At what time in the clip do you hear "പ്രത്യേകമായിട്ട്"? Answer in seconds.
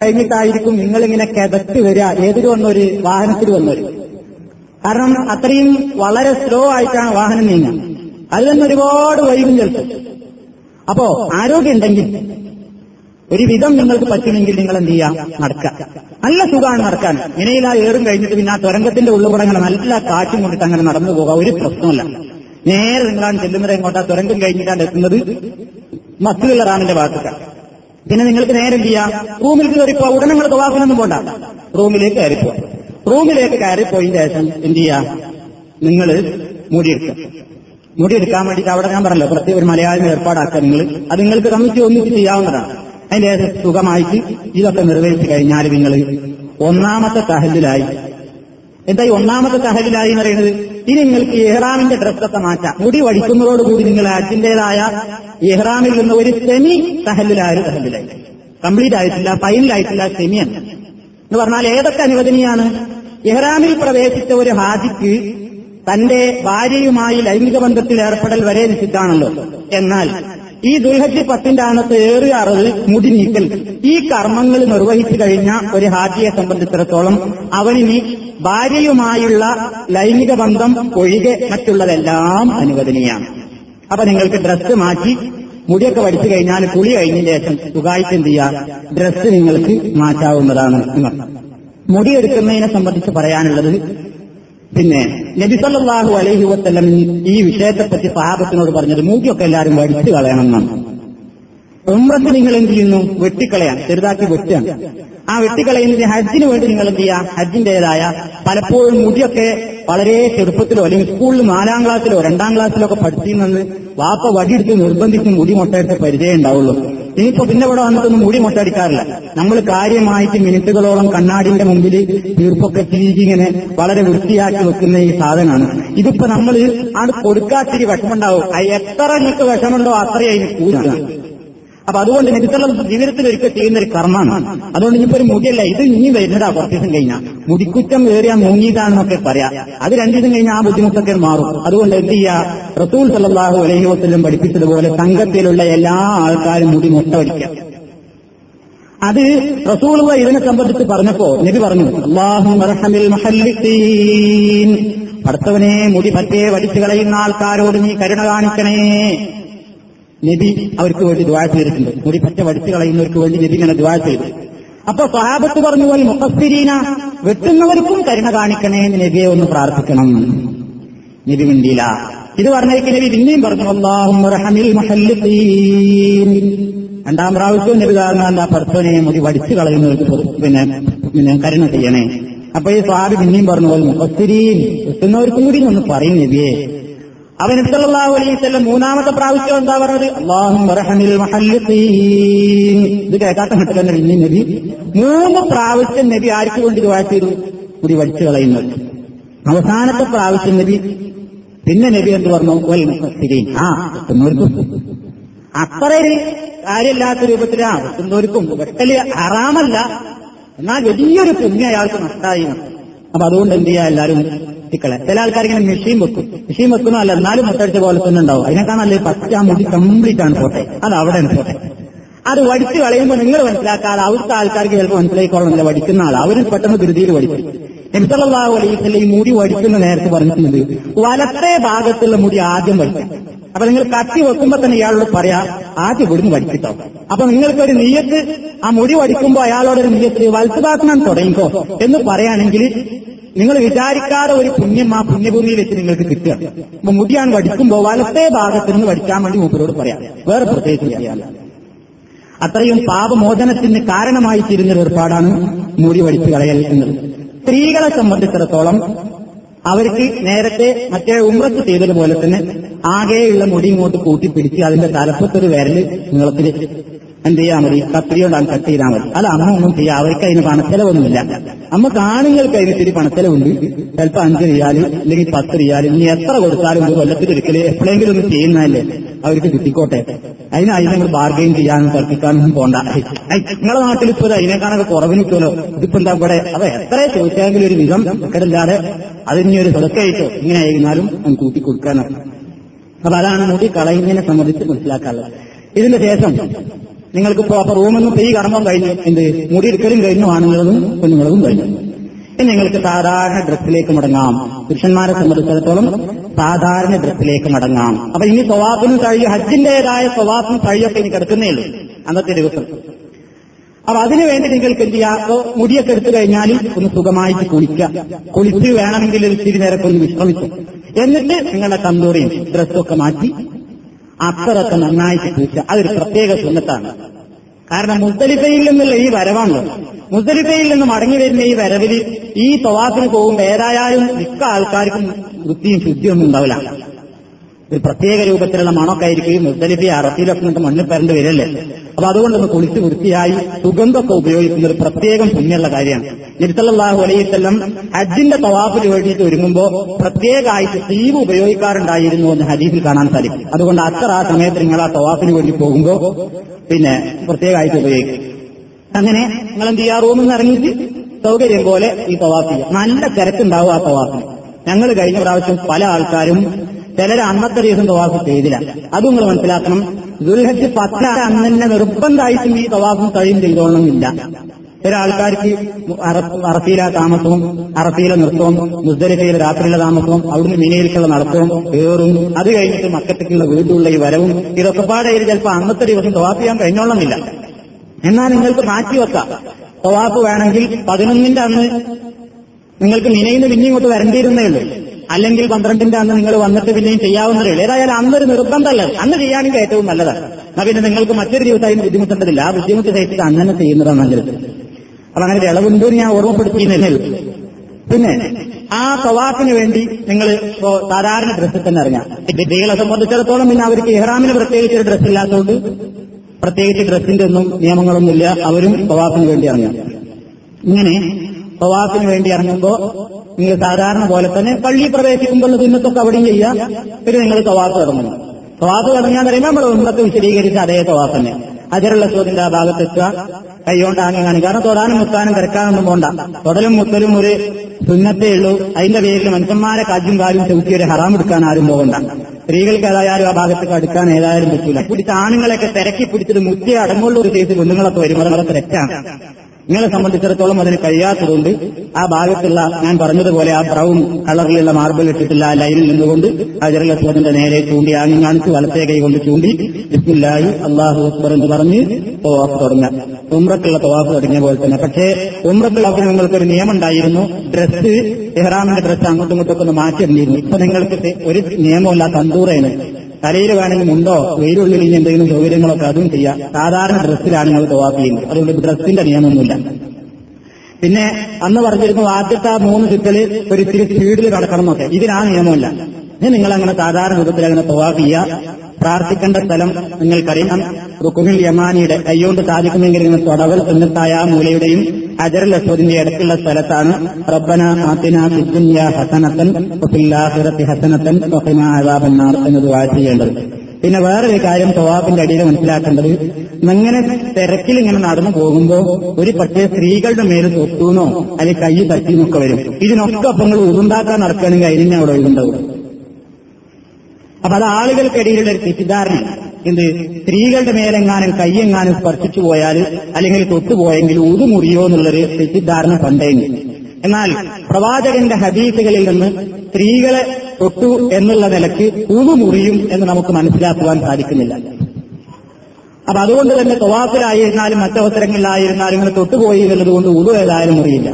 350.02-350.78, 357.28-357.76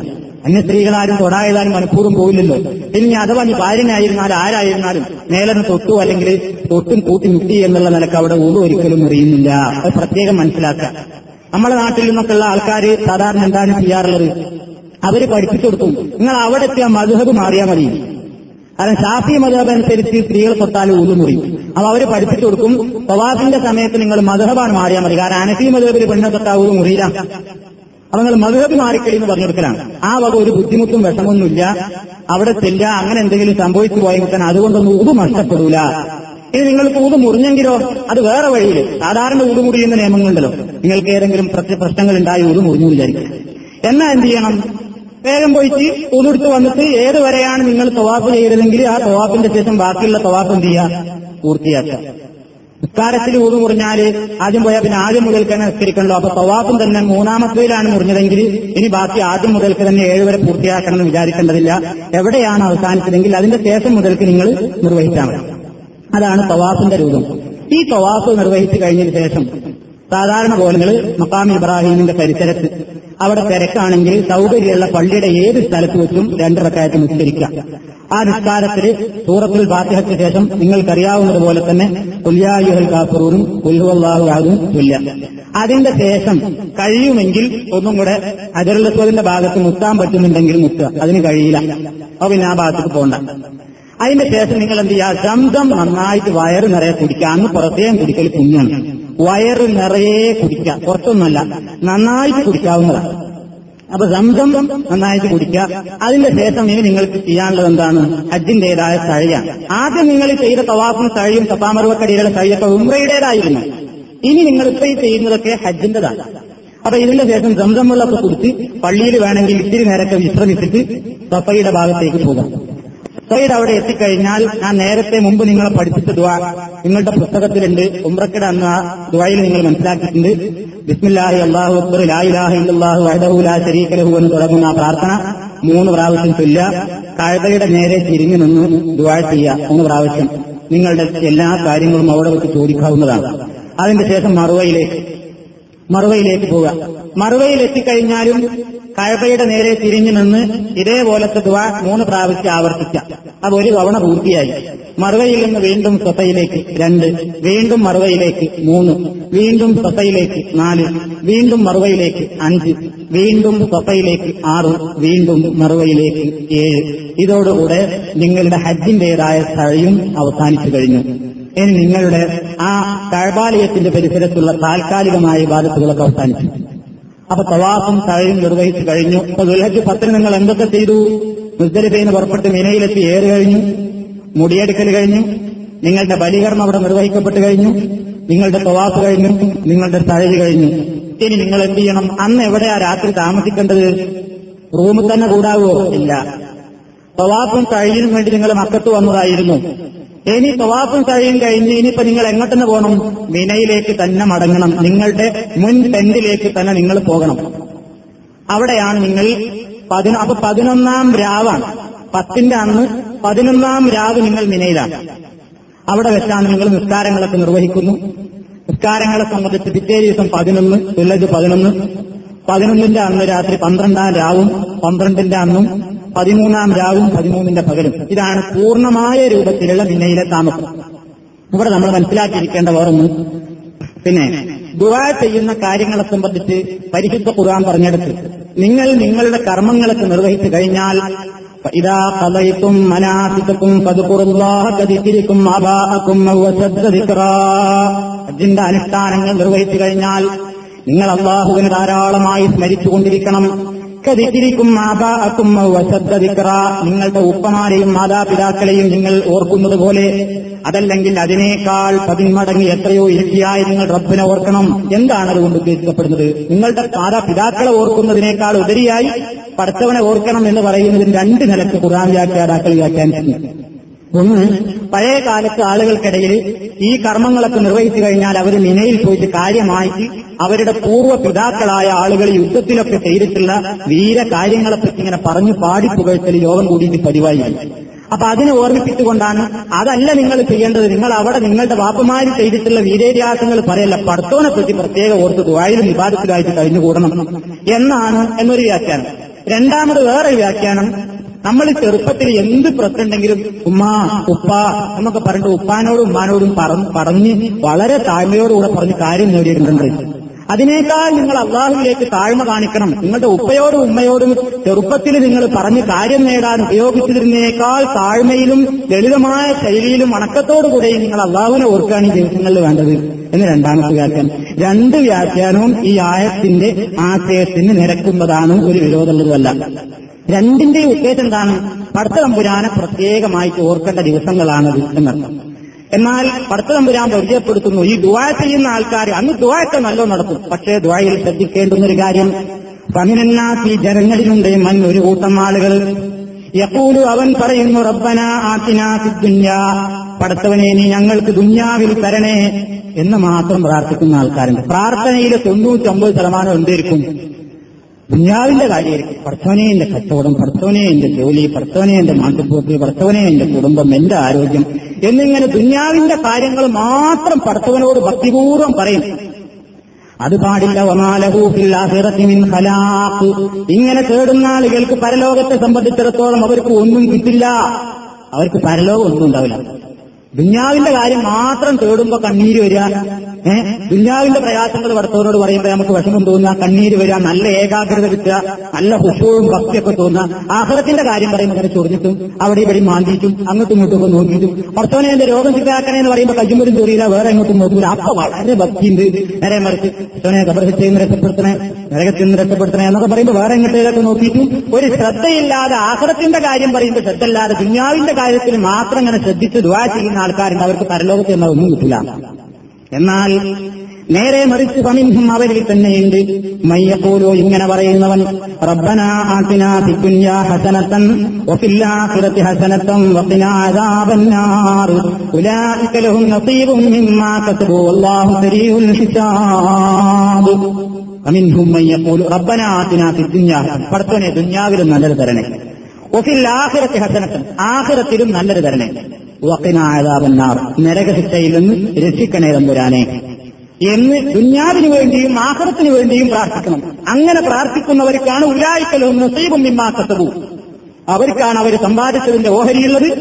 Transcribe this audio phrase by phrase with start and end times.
[0.46, 2.56] അന്യ സ്ത്രീകളാരും തൊടായതാനും മനഃപൂർവം പോയില്ലല്ലോ
[2.98, 6.28] ഇനി അഥവാ നീ ഭാര്യനായിരുന്നാലും ആരായിരുന്നാലും മേലന് തൊട്ടു അല്ലെങ്കിൽ
[6.72, 10.90] തൊട്ടും കൂട്ടി മുട്ടി എന്നുള്ള നിലയ്ക്ക് അവിടെ ഊട് ഒരിക്കലും അറിയുന്നില്ല അത് പ്രത്യേകം മനസ്സിലാക്കുക.
[11.54, 14.28] നമ്മുടെ നാട്ടിൽ നിന്നൊക്കെയുള്ള ആൾക്കാർ സാധാരണ എന്താണ് ചെയ്യാറുള്ളത്?
[15.08, 15.90] അവർ പഠിപ്പിച്ചു കൊടുക്കും.
[16.18, 17.86] നിങ്ങൾ അവിടെ എത്തിയ മധുഹബ് മാറിയാൽ മതി.
[18.78, 21.36] കാരണം ഷാഫി മധുഹബ് അനുസരിച്ച് സ്ത്രീകൾ തൊട്ടാൽ ഊത് മുറി
[21.76, 22.72] അപ്പൊ അവർ പഠിപ്പിച്ചു കൊടുക്കും
[23.08, 25.16] പ്രവാസിന്റെ സമയത്ത് നിങ്ങൾ മധുഹബാണ് മാറിയാൽ മതി.
[25.22, 27.06] കാരണം അനഫി മധുഹബിൽ പെണ്ണെ തൊട്ടാ ഊത് മുറിയില്ല.
[28.10, 29.66] അപ്പൊ നിങ്ങൾ മധുഹബ് മാറിക്കളി എന്ന് പറഞ്ഞു
[30.04, 31.62] ആ വക ഒരു ബുദ്ധിമുട്ടും വിഷമൊന്നുമില്ല.
[32.30, 35.78] അവിടെ ചെല്ല അങ്ങനെ എന്തെങ്കിലും സംഭവിച്ചു പോയി തന്നെ അതുകൊണ്ടൊന്നും ഊത് നഷ്ടപ്പെടൂല.
[36.54, 37.74] ഇനി നിങ്ങൾക്ക് ഊത് മുറിഞ്ഞെങ്കിലോ
[38.10, 40.50] അത് വേറെ വഴിയിൽ സാധാരണ ഊത് മുറിയുന്ന നിയമങ്ങളുണ്ടല്ലോ.
[40.84, 41.48] നിങ്ങൾക്ക് ഏതെങ്കിലും
[41.82, 43.32] പ്രശ്നങ്ങൾ ഉണ്ടായി ഊത് മുറിഞ്ഞു വിചാരിക്കും
[43.90, 44.54] എന്നാ എന്ത് ചെയ്യണം?
[45.26, 50.66] വേഗം പോയിട്ട് ഊതുടുത്ത് വന്നിട്ട് ഏത് വരെയാണ് നിങ്ങൾ തവാഫ് ചെയ്തതെങ്കിൽ ആ തവാഫിന്റെ ശേഷം ബാക്കിയുള്ള തവാഫ് എന്ത്
[50.66, 51.04] ചെയ്യുക?
[51.42, 51.98] പൂർത്തിയാക്കുക.
[52.82, 54.00] നിസ്കാരത്തിൽ ഊത് മുറിഞ്ഞാൽ
[54.42, 58.40] ആദ്യം പോയാൽ പിന്നെ ആദ്യം മുതൽക്ക് തന്നെ നിസ്കരിക്കണല്ലോ അപ്പൊ തവാഫും തന്നെ മൂന്നാമത്തേലാണ് മുറിഞ്ഞതെങ്കിൽ
[58.78, 61.70] ഇനി ബാക്കി ആദ്യം മുതൽക്ക് തന്നെ ഏഴുവരെ പൂർത്തിയാക്കണം എന്ന് വിചാരിക്കേണ്ടതില്ല.
[62.14, 64.48] എവിടെയാണ് അവസാനിച്ചതെങ്കിൽ അതിന്റെ ശേഷം മുതൽക്ക് നിങ്ങൾ
[64.84, 65.40] നിർവഹിച്ചാൽ മതി.
[66.14, 67.24] അതാണ് തവാഫിന്റെ രൂപം.
[67.72, 69.44] ഈ തവാഫ് നിർവഹിച്ചു കഴിഞ്ഞതിന് ശേഷം
[70.12, 72.68] സാധാരണ പോലെ നിങ്ങൾ മക്കാം ഇബ്രാഹിമിന്റെ പരിസരത്ത്
[73.20, 76.60] അവിടെ തിരക്കാണെങ്കിൽ സൗകര്യമുള്ള പള്ളിയുടെ ഏത് സ്ഥലത്ത് വെച്ചും രണ്ട്
[76.96, 77.52] നിസ്കരിക്കാം
[78.12, 78.84] ആ നിസ്കാരത്തിൽ
[79.26, 81.86] സൂറത്തുൽ ഫാത്തിഹയ്ക്ക് ശേഷം നിങ്ങൾക്കറിയാവുന്നതുപോലെ തന്നെ
[82.26, 84.98] കുല്യായുഹൽ കാഫറൂറും കുൽഹുവല്ലാഹുവാകും തുല്യ
[85.56, 86.38] അതിന്റെ ശേഷം
[86.78, 91.02] കഴിയുമെങ്കിൽ ഒന്നും കൂടെ അജറുലസ്വദിന്റെ ഭാഗത്ത് മുത്താൻ പറ്റുന്നുണ്ടെങ്കിൽ മുത്തുക.
[91.02, 91.58] അതിന് കഴിയില്ല.
[91.58, 93.14] അപ്പൊ പിന്നെ ആ ഭാഗത്തേക്ക് പോകണ്ട
[94.02, 95.18] അതിന്റെ ശേഷം നിങ്ങൾ എന്ത് ചെയ്യുക?
[95.24, 97.26] ശബ്ദം നന്നായിട്ട് വയറ് നിറയെ കുടിക്കുക.
[97.26, 98.98] അന്ന് പുറത്തേയും കുടിക്കൽ പുണ്യാണ്.
[99.20, 100.80] വയറ് നിറയെ കുടിക്കുക.
[100.86, 101.42] പുറത്തൊന്നുമല്ല.
[101.82, 103.35] നന്നായിട്ട് കുടിക്കാവുന്നതാണ്.
[103.96, 104.50] അപ്പൊ സംസം
[104.92, 105.60] നന്നായിട്ട് കുടിക്കുക.
[106.02, 108.00] അതിന്റെ ശേഷം ഇനി നിങ്ങൾക്ക് ചെയ്യാനുള്ളത് എന്താണ്?
[108.32, 113.62] ഹജ്ജിന്റേതായ തഴയാണ് ആദ്യം നിങ്ങൾ ചെയ്ത തവാഫും തഴയും സപ്പാമറുവക്കടിയുടെ തഴയൊക്കെ ഉമ്രയുടേതായിരുന്നു
[114.24, 116.24] ഇനി നിങ്ങൾ ഇപ്പൊ ഈ ചെയ്യുന്നതൊക്കെ ഹജ്ജിന്റെതാണ്.
[116.86, 120.80] അപ്പൊ ഇതിന്റെ ശേഷം സംസം വെള്ളമൊക്കെ കുടിച്ച് പള്ളിയിൽ വേണമെങ്കിൽ ഇത്തിരി നേരത്തെ വിശ്രമിച്ചിട്ട്
[121.32, 122.48] സഫയുടെ ഭാഗത്തേക്ക് പോകാം.
[123.30, 126.28] സൈഡ് അവിടെ എത്തിക്കഴിഞ്ഞാൽ ഞാൻ നേരത്തെ മുമ്പ് നിങ്ങളെ പഠിപ്പിച്ച ദുവ
[126.86, 127.80] നിങ്ങളുടെ പുസ്തകത്തിലുണ്ട്.
[127.80, 130.50] ഉംറക്കട എന്ന ദുവയിൽ നിങ്ങൾ മനസ്സിലാക്കിയിട്ടുണ്ട്.
[130.86, 135.32] ബിസ്മില്ലാഹി അള്ളാഹു അക്ബർ ലാ ലഹു എന്ന് തുടങ്ങുന്ന പ്രാർത്ഥന
[135.64, 136.88] മൂന്ന് പ്രാവശ്യം ചൊല്ല
[137.20, 139.58] കഴതയുടെ നേരെ തിരിഞ്ഞു നിന്ന് ദുവാ ചെയ്യുക.
[139.68, 140.28] മൂന്ന് പ്രാവശ്യം
[140.72, 143.50] നിങ്ങളുടെ എല്ലാ കാര്യങ്ങളും അവിടെ വെച്ച് ചോദിക്കാവുന്നതാണ്.
[143.80, 145.15] അതിന്റെ ശേഷം മറുവയിലേക്ക്
[145.90, 146.88] മറുവയിലേക്ക് പോവുക.
[147.16, 148.40] മറുവയിൽ എത്തിക്കഴിഞ്ഞാലും
[148.98, 150.40] കഴബയുടെ നേരെ തിരിഞ്ഞു നിന്ന്
[150.78, 152.98] ഇതേപോലത്തെ ദുവ മൂന്ന് പ്രാവശ്യം ആവർത്തിച്ച
[153.44, 154.52] അത് ഒരു തവണ പൂർത്തിയായി.
[154.98, 157.06] മറുവയിൽ നിന്ന് വീണ്ടും സ്വത്തയിലേക്ക് രണ്ട്
[157.42, 158.94] വീണ്ടും മറുവയിലേക്ക് മൂന്ന്
[159.36, 160.84] വീണ്ടും സ്വത്തയിലേക്ക് നാല്
[161.22, 162.74] വീണ്ടും മറുവയിലേക്ക് അഞ്ച്
[163.10, 166.82] വീണ്ടും സ്വത്തയിലേക്ക് ആറ് വീണ്ടും മറുവയിലേക്ക് ഏഴ്.
[167.18, 167.80] ഇതോടുകൂടെ
[168.16, 171.25] നിങ്ങളുടെ ഹജ്ജിന്റേതായ സ്ഥഴയും അവസാനിച്ചു കഴിഞ്ഞു.
[171.56, 176.48] ഇനി നിങ്ങളുടെ ആ കഴബാലയത്തിന്റെ പരിസരത്തുള്ള താൽക്കാലികമായ ബാധത്തുകളൊക്കെ അവസാനിച്ചു.
[177.30, 179.18] അപ്പൊ തവാഫും തഴയും നിർവഹിച്ചു കഴിഞ്ഞു.
[179.18, 180.92] അപ്പൊ ദുൽഹജ് പത്തിന് നിങ്ങൾ എന്തൊക്കെ ചെയ്തു?
[181.60, 183.72] മുസ്ദലിഫയിൽ പുറപ്പെട്ട് മിനയിലെത്തി ഏറ് കഴിഞ്ഞു.
[184.36, 185.20] മുടിയെടുക്കൽ കഴിഞ്ഞു.
[185.82, 187.68] നിങ്ങളുടെ ബലികർമ്മം അവിടെ നിർവഹിക്കപ്പെട്ട് കഴിഞ്ഞു.
[188.30, 189.28] നിങ്ങളുടെ തവാഫ് കഴിഞ്ഞു.
[189.66, 190.66] നിങ്ങളുടെ തഴവ് കഴിഞ്ഞു.
[191.24, 192.20] ഇനി നിങ്ങൾ എന്ത് ചെയ്യണം?
[192.20, 193.94] അന്ന് എവിടെയാ രാത്രി താമസിക്കേണ്ടത്?
[194.74, 195.94] റൂമിൽ തന്നെ കൂടാവോ?
[195.94, 196.34] ഇല്ല.
[197.20, 199.54] തവാഫും തഴയിനും വേണ്ടി നിങ്ങൾ മക്കത്ത് വന്നതായിരുന്നു.
[200.30, 202.98] ഇനി തവാഫും തഴയും കഴിഞ്ഞ് ഇനിയിപ്പോ നിങ്ങൾ എങ്ങോട്ടെന്ന് പോകണം?
[203.30, 204.76] മിനയിലേക്ക് തന്നെ മടങ്ങണം.
[204.82, 207.38] നിങ്ങളുടെ മുൻ ടെന്റിലേക്ക് തന്നെ നിങ്ങൾ പോകണം.
[208.50, 211.78] അവിടെയാണ് നിങ്ങൾ അപ്പൊ പതിനൊന്നാം രാവാണ്.
[212.14, 215.08] പത്തിന്റെ അന്ന് പതിനൊന്നാം രാവ് നിങ്ങൾ മിനയിലാണ്.
[215.88, 217.92] അവിടെ വെച്ചാണ് നിങ്ങൾ നിസ്കാരങ്ങളൊക്കെ നിർവഹിക്കുന്നു.
[218.70, 221.82] നിസ്കാരങ്ങളെ സംബന്ധിച്ച് പിറ്റേ ദിവസം പതിനൊന്ന് തുല്ലജ് പതിനൊന്ന്.
[222.48, 224.48] പതിനൊന്നിന്റെ അന്ന് രാത്രി പന്ത്രണ്ടാം രാവും
[224.80, 228.08] പന്ത്രണ്ടിന്റെ അന്നും പതിമൂന്നാം രാവും പതിമൂന്നിന്റെ പകലും.
[228.10, 230.80] ഇതാണ് പൂർണമായ രൂപത്തിലുള്ള മിന്നയിലെ താമസം.
[231.54, 233.08] ഇവിടെ നമ്മൾ മനസ്സിലാക്കിയിരിക്കേണ്ട വേറൊന്ന്.
[234.04, 241.00] പിന്നെ ദുവാ ചെയ്യുന്ന കാര്യങ്ങളെ സംബന്ധിച്ച് പരിശുദ്ധ ഖുർആൻ പറഞ്ഞെടുത്ത് നിങ്ങൾ നിങ്ങളുടെ കർമ്മങ്ങളൊക്കെ നിർവഹിച്ചു കഴിഞ്ഞാൽ
[241.74, 246.30] ഇതാ പതയിക്കും മനാസിക്കും പതുക്കുറുല്ലാഹതിരിക്കും അബാഹക്കും
[248.28, 250.28] അതിന്റെ അനുഷ്ഠാനങ്ങൾ നിർവഹിച്ചു കഴിഞ്ഞാൽ
[250.88, 253.75] നിങ്ങൾ അള്ളാഹുവിനെ ധാരാളമായി സ്മരിച്ചുകൊണ്ടിരിക്കണം.
[254.08, 256.48] കതിരിക്കും മാതാക്കും വശദ്ദിക്ര
[256.84, 260.06] നിങ്ങളുടെ ഉപ്പമാരെയും മാതാപിതാക്കളെയും നിങ്ങൾ ഓർക്കുന്നത് പോലെ
[260.66, 264.90] അതല്ലെങ്കിൽ അതിനേക്കാൾ പതിന്മടങ്ങ് എത്രയോ ഇരട്ടിയായി നിങ്ങൾ റബ്ബിനെ ഓർക്കണം.
[264.94, 266.46] എന്താണ് അതുകൊണ്ട് ഉദ്ദേശിക്കപ്പെടുന്നത്?
[266.50, 269.10] നിങ്ങളുടെ മാതാപിതാക്കളെ ഓർക്കുന്നതിനേക്കാൾ ഉപരിയായി
[269.58, 273.75] പഠിച്ചവനെ ഓർക്കണം എന്ന് പറയുന്നതിന് രണ്ട് നിലയ്ക്ക് ഖുർആൻ വ്യാഖ്യാതാക്കൾ വ്യാഖ്യാനിക്കുന്നു
[274.18, 274.58] ഒന്ന്
[274.92, 276.32] പഴയ കാലത്ത് ആളുകൾക്കിടയിൽ
[276.80, 284.22] ഈ കർമ്മങ്ങളൊക്കെ നിർവഹിച്ചു കഴിഞ്ഞാൽ അവർ മിനയിൽ പോയിട്ട് കാര്യമായിട്ട് അവരുടെ പൂർവ പിതാക്കളായ ആളുകൾ യുദ്ധത്തിലൊക്കെ ചെയ്തിട്ടുള്ള വീര
[284.22, 287.44] കാര്യങ്ങളെപ്പറ്റി ഇങ്ങനെ പറഞ്ഞു പാടി പുകഴ്ത്തൽ യോഗം കൂടിയിട്ട് പതിവായി.
[288.12, 290.90] അപ്പൊ അതിനെ ഓർമ്മിപ്പിച്ചുകൊണ്ടാണ് അതല്ല നിങ്ങൾ ചെയ്യേണ്ടത്.
[290.90, 294.02] നിങ്ങൾ അവിടെ നിങ്ങളുടെ വാപ്പമാര് ചെയ്തിട്ടുള്ള വീരേരിയാസങ്ങൾ പറയല്ല.
[294.02, 297.42] പടത്തോനെ പറ്റി പ്രത്യേക ഓർത്ത് ദുബായിലും വിവാദത്തിലായിട്ട് കഴിഞ്ഞുകൂടണം.
[297.74, 299.06] എന്നാണ് എന്നൊരു വ്യാഖ്യാനം.
[299.48, 301.15] രണ്ടാമത് വേറെ വ്യാഖ്യാനം.
[301.46, 303.82] നമ്മൾ ചെറുപ്പത്തിൽ എന്ത് പ്രശ്നമുണ്ടെങ്കിലും ഉമ്മ
[304.28, 304.50] ഉപ്പ
[304.98, 306.54] എന്നൊക്കെ പറഞ്ഞിട്ട് ഉപ്പാനോടും ഉമ്മാനോടും
[306.96, 307.32] പറഞ്ഞ്
[307.64, 310.16] വളരെ താഴ്മയോടുകൂടെ പറഞ്ഞ് കാര്യം നേടിയിട്ടുണ്ട്.
[310.50, 312.90] അതിനേക്കാൾ നിങ്ങൾ അള്ളാഹുവിലേക്ക് താഴ്മ കാണിക്കണം.
[312.90, 314.34] നിങ്ങളുടെ ഉപ്പയോടും ഉമ്മയോടും
[314.66, 322.60] ചെറുപ്പത്തിൽ നിങ്ങൾ പറഞ്ഞ് കാര്യം നേടാൻ ഉപയോഗിച്ചതിനേക്കാൾ താഴ്മയിലും ലളിതമായ ശൈലിയിലും വണക്കത്തോടുകൂടെയും നിങ്ങൾ അള്ളാഹുവിനെ ഓർക്കുകയാണ് ഈ ദിവസങ്ങളിൽ
[322.60, 322.94] വേണ്ടത്
[323.34, 324.30] എന്ന് രണ്ടാമത്തെ വ്യാഖ്യാനം.
[324.58, 329.50] രണ്ട് വ്യാഖ്യാനവും ഈ ആയത്തിന്റെ ആശയത്തിന് നിരക്കുന്നതാണ് ഒരു വിരോധമുള്ളതുമല്ല.
[330.30, 335.56] രണ്ടിന്റെ ഉദ്ദേശം എന്താണ് പടത്തമ്പുരാനെ പ്രത്യേകമായിട്ട് ഓർക്കേണ്ട ദിവസങ്ങളാണ് എന്നർത്ഥം.
[335.92, 340.50] എന്നാൽ പടത്തമ്പുരാൻ പരിചയപ്പെടുത്തുന്നു ഈ ദുവാ ചെയ്യുന്ന ആൾക്കാർ അന്ന് ദുവായൊക്കെ നല്ലോ നടത്തും.
[340.52, 342.32] പക്ഷേ ദുവായിൽ ശ്രദ്ധിക്കേണ്ടുന്ന ഒരു കാര്യം
[343.66, 345.96] ഈ ജനങ്ങളിലുണ്ട് മൻ ഒരു കൂട്ടം ആളുകൾ.
[346.54, 349.50] യക്കൂലു അവൻ പറയുന്നു റബ്ബന ആത്തിനാ ഫിദ്ദുന്യ
[350.22, 352.66] പടത്തവനെ നീ ഞങ്ങൾക്ക് ദുന്യാവിൽ തരണേ
[352.96, 354.60] എന്ന് മാത്രം പ്രാർത്ഥിക്കുന്ന ആൾക്കാരുണ്ട്.
[354.60, 357.25] പ്രാർത്ഥനയിലെ തൊണ്ണൂറ്റൊമ്പത് ശതമാനം എന്തായിരിക്കും
[358.10, 359.24] ദുന്യാവിന്റെ കാര്യമായിരിക്കും.
[359.26, 364.64] ഭർത്താവിനെ എന്റെ കച്ചവടം ഭർത്താവിനെ എന്റെ ജോലി ഭർത്താവിനെ എന്റെ മാട്ടുപോക്ക് ഭർത്താവിനെ എന്റെ കുടുംബം എന്റെ ആരോഗ്യം.
[365.02, 369.02] എന്നിങ്ങനെ ദുഞ്ഞാവിന്റെ കാര്യങ്ങൾ മാത്രം ഭർത്താവിനോട് ഭക്തിപൂർവം പറയും.
[370.20, 370.82] അത് പാടില്ല.
[370.82, 373.24] വമാലഹൂഫില്ലാഹിറത്തിമിൻ ഖലാഖ്.
[373.72, 377.46] ഇങ്ങനെ തേടുന്ന ആളുകൾക്ക് പരലോകത്തെ സംബന്ധിച്ചിടത്തോളം അവർക്ക് ഒന്നും കിട്ടില്ല.
[378.32, 379.85] അവർക്ക് പരലോകം ഒന്നും ഉണ്ടാവില്ല.
[380.38, 382.80] ദുഞ്ഞാവിന്റെ കാര്യം മാത്രം തേടുമ്പോ കണ്ണീര് വരിക.
[383.50, 388.34] ഏഹ് ദുഞ്ഞാവിന്റെ പ്രയാസങ്ങൾ ഭർത്തവരോട് പറയുമ്പോൾ നമുക്ക് വിഷമം തോന്നുക കണ്ണീര് വരിക നല്ല ഏകാഗ്രത കിട്ടുക
[388.74, 390.24] നല്ല ഹുഷവും ഭക്തിയൊക്കെ തോന്നുക.
[390.50, 394.74] ആഹ്ലത്തിന്റെ കാര്യം പറയുമ്പോൾ അങ്ങനെ ചൊറിഞ്ഞിട്ടും അവിടെ ഇവിടെ മാന്തിയിട്ടും അങ്ങോട്ടും ഇങ്ങോട്ടും ഒക്കെ നോക്കിയിട്ടും.
[394.78, 399.04] ഭർത്തവനെ എന്റെ രോഗം ശിക്കാക്കണേ എന്ന് പറയുമ്പോൾ കയ്യുമ്പോഴും ചൊറിയില്ല വേറെ എങ്ങോട്ടും നോക്കില്ല അപ്പൊ വളരെ ഭക്തിയുണ്ട്.
[399.42, 401.54] നേരെ മറിച്ച് ഭർത്തവനെ കബർഹത്തിൽ നിന്ന് രക്ഷപ്പെടുത്തണേ
[401.92, 408.12] നരകത്തിൽ നിന്ന് രക്ഷപ്പെടുത്തണേ എന്നൊക്കെ പറയുമ്പോൾ വേറെ എങ്ങോട്ടേക്ക് നോക്കിയിട്ടും ഒരു ശ്രദ്ധയില്ലാതെ ആഹ്ലത്തിന്റെ കാര്യം പറയുമ്പോൾ ശ്രദ്ധയില്ലാതെ ദുഞ്ഞാവിന്റെ
[408.12, 410.64] കാര്യത്തിൽ മാത്രം അങ്ങനെ ശ്രദ്ധിച്ച് ദുവാ ചെയ്യുന്ന ആൾക്കാരുണ്ട്.
[410.64, 411.96] അവർക്ക് പരലോകത്ത് എന്ന ഒന്നും കിട്ടില്ല.
[412.92, 413.30] എന്നാൽ
[414.10, 416.20] നേരെ മറിച്ച് പമിൻഹും അവരിൽ തന്നെയുണ്ട്.
[416.66, 418.20] മയ്യപ്പോലോ ഇങ്ങനെ പറയുന്നവൻ
[418.62, 421.02] റബ്ബന ആതിനാ ഫിദ്ദുന്യാ ഹസനത്തൻ
[421.46, 423.00] വഫില്ലാഖിറതി ഹസനത്തൻ
[425.98, 427.32] ലഹും നസീബും മിമ്മാ
[435.14, 435.44] തരണേ
[436.14, 437.42] വഫില്ലാഖിറതി ഹസനത്തൻ
[438.60, 438.88] തരണേ
[439.44, 443.20] വക്കിനായതാപന്നാർ നരകശിക്ഷയിൽ നിന്ന് രക്ഷിക്കണേ തമ്പുരാനെ.
[443.90, 446.82] എന്ന് ദുന്യാവിന് വേണ്ടിയും ആഹ്റത്തിന് വേണ്ടിയും പ്രാർത്ഥിക്കണം.
[447.08, 450.48] അങ്ങനെ പ്രാർത്ഥിക്കുന്നവർക്കാണ് ഉലായിക്കലും നസീബും മിമ്മാക്കത്തവും
[451.08, 453.12] അവർക്കാണ് അവർ സമ്പാദിച്ചതിന്റെ ഓഹരിയുള്ളത്.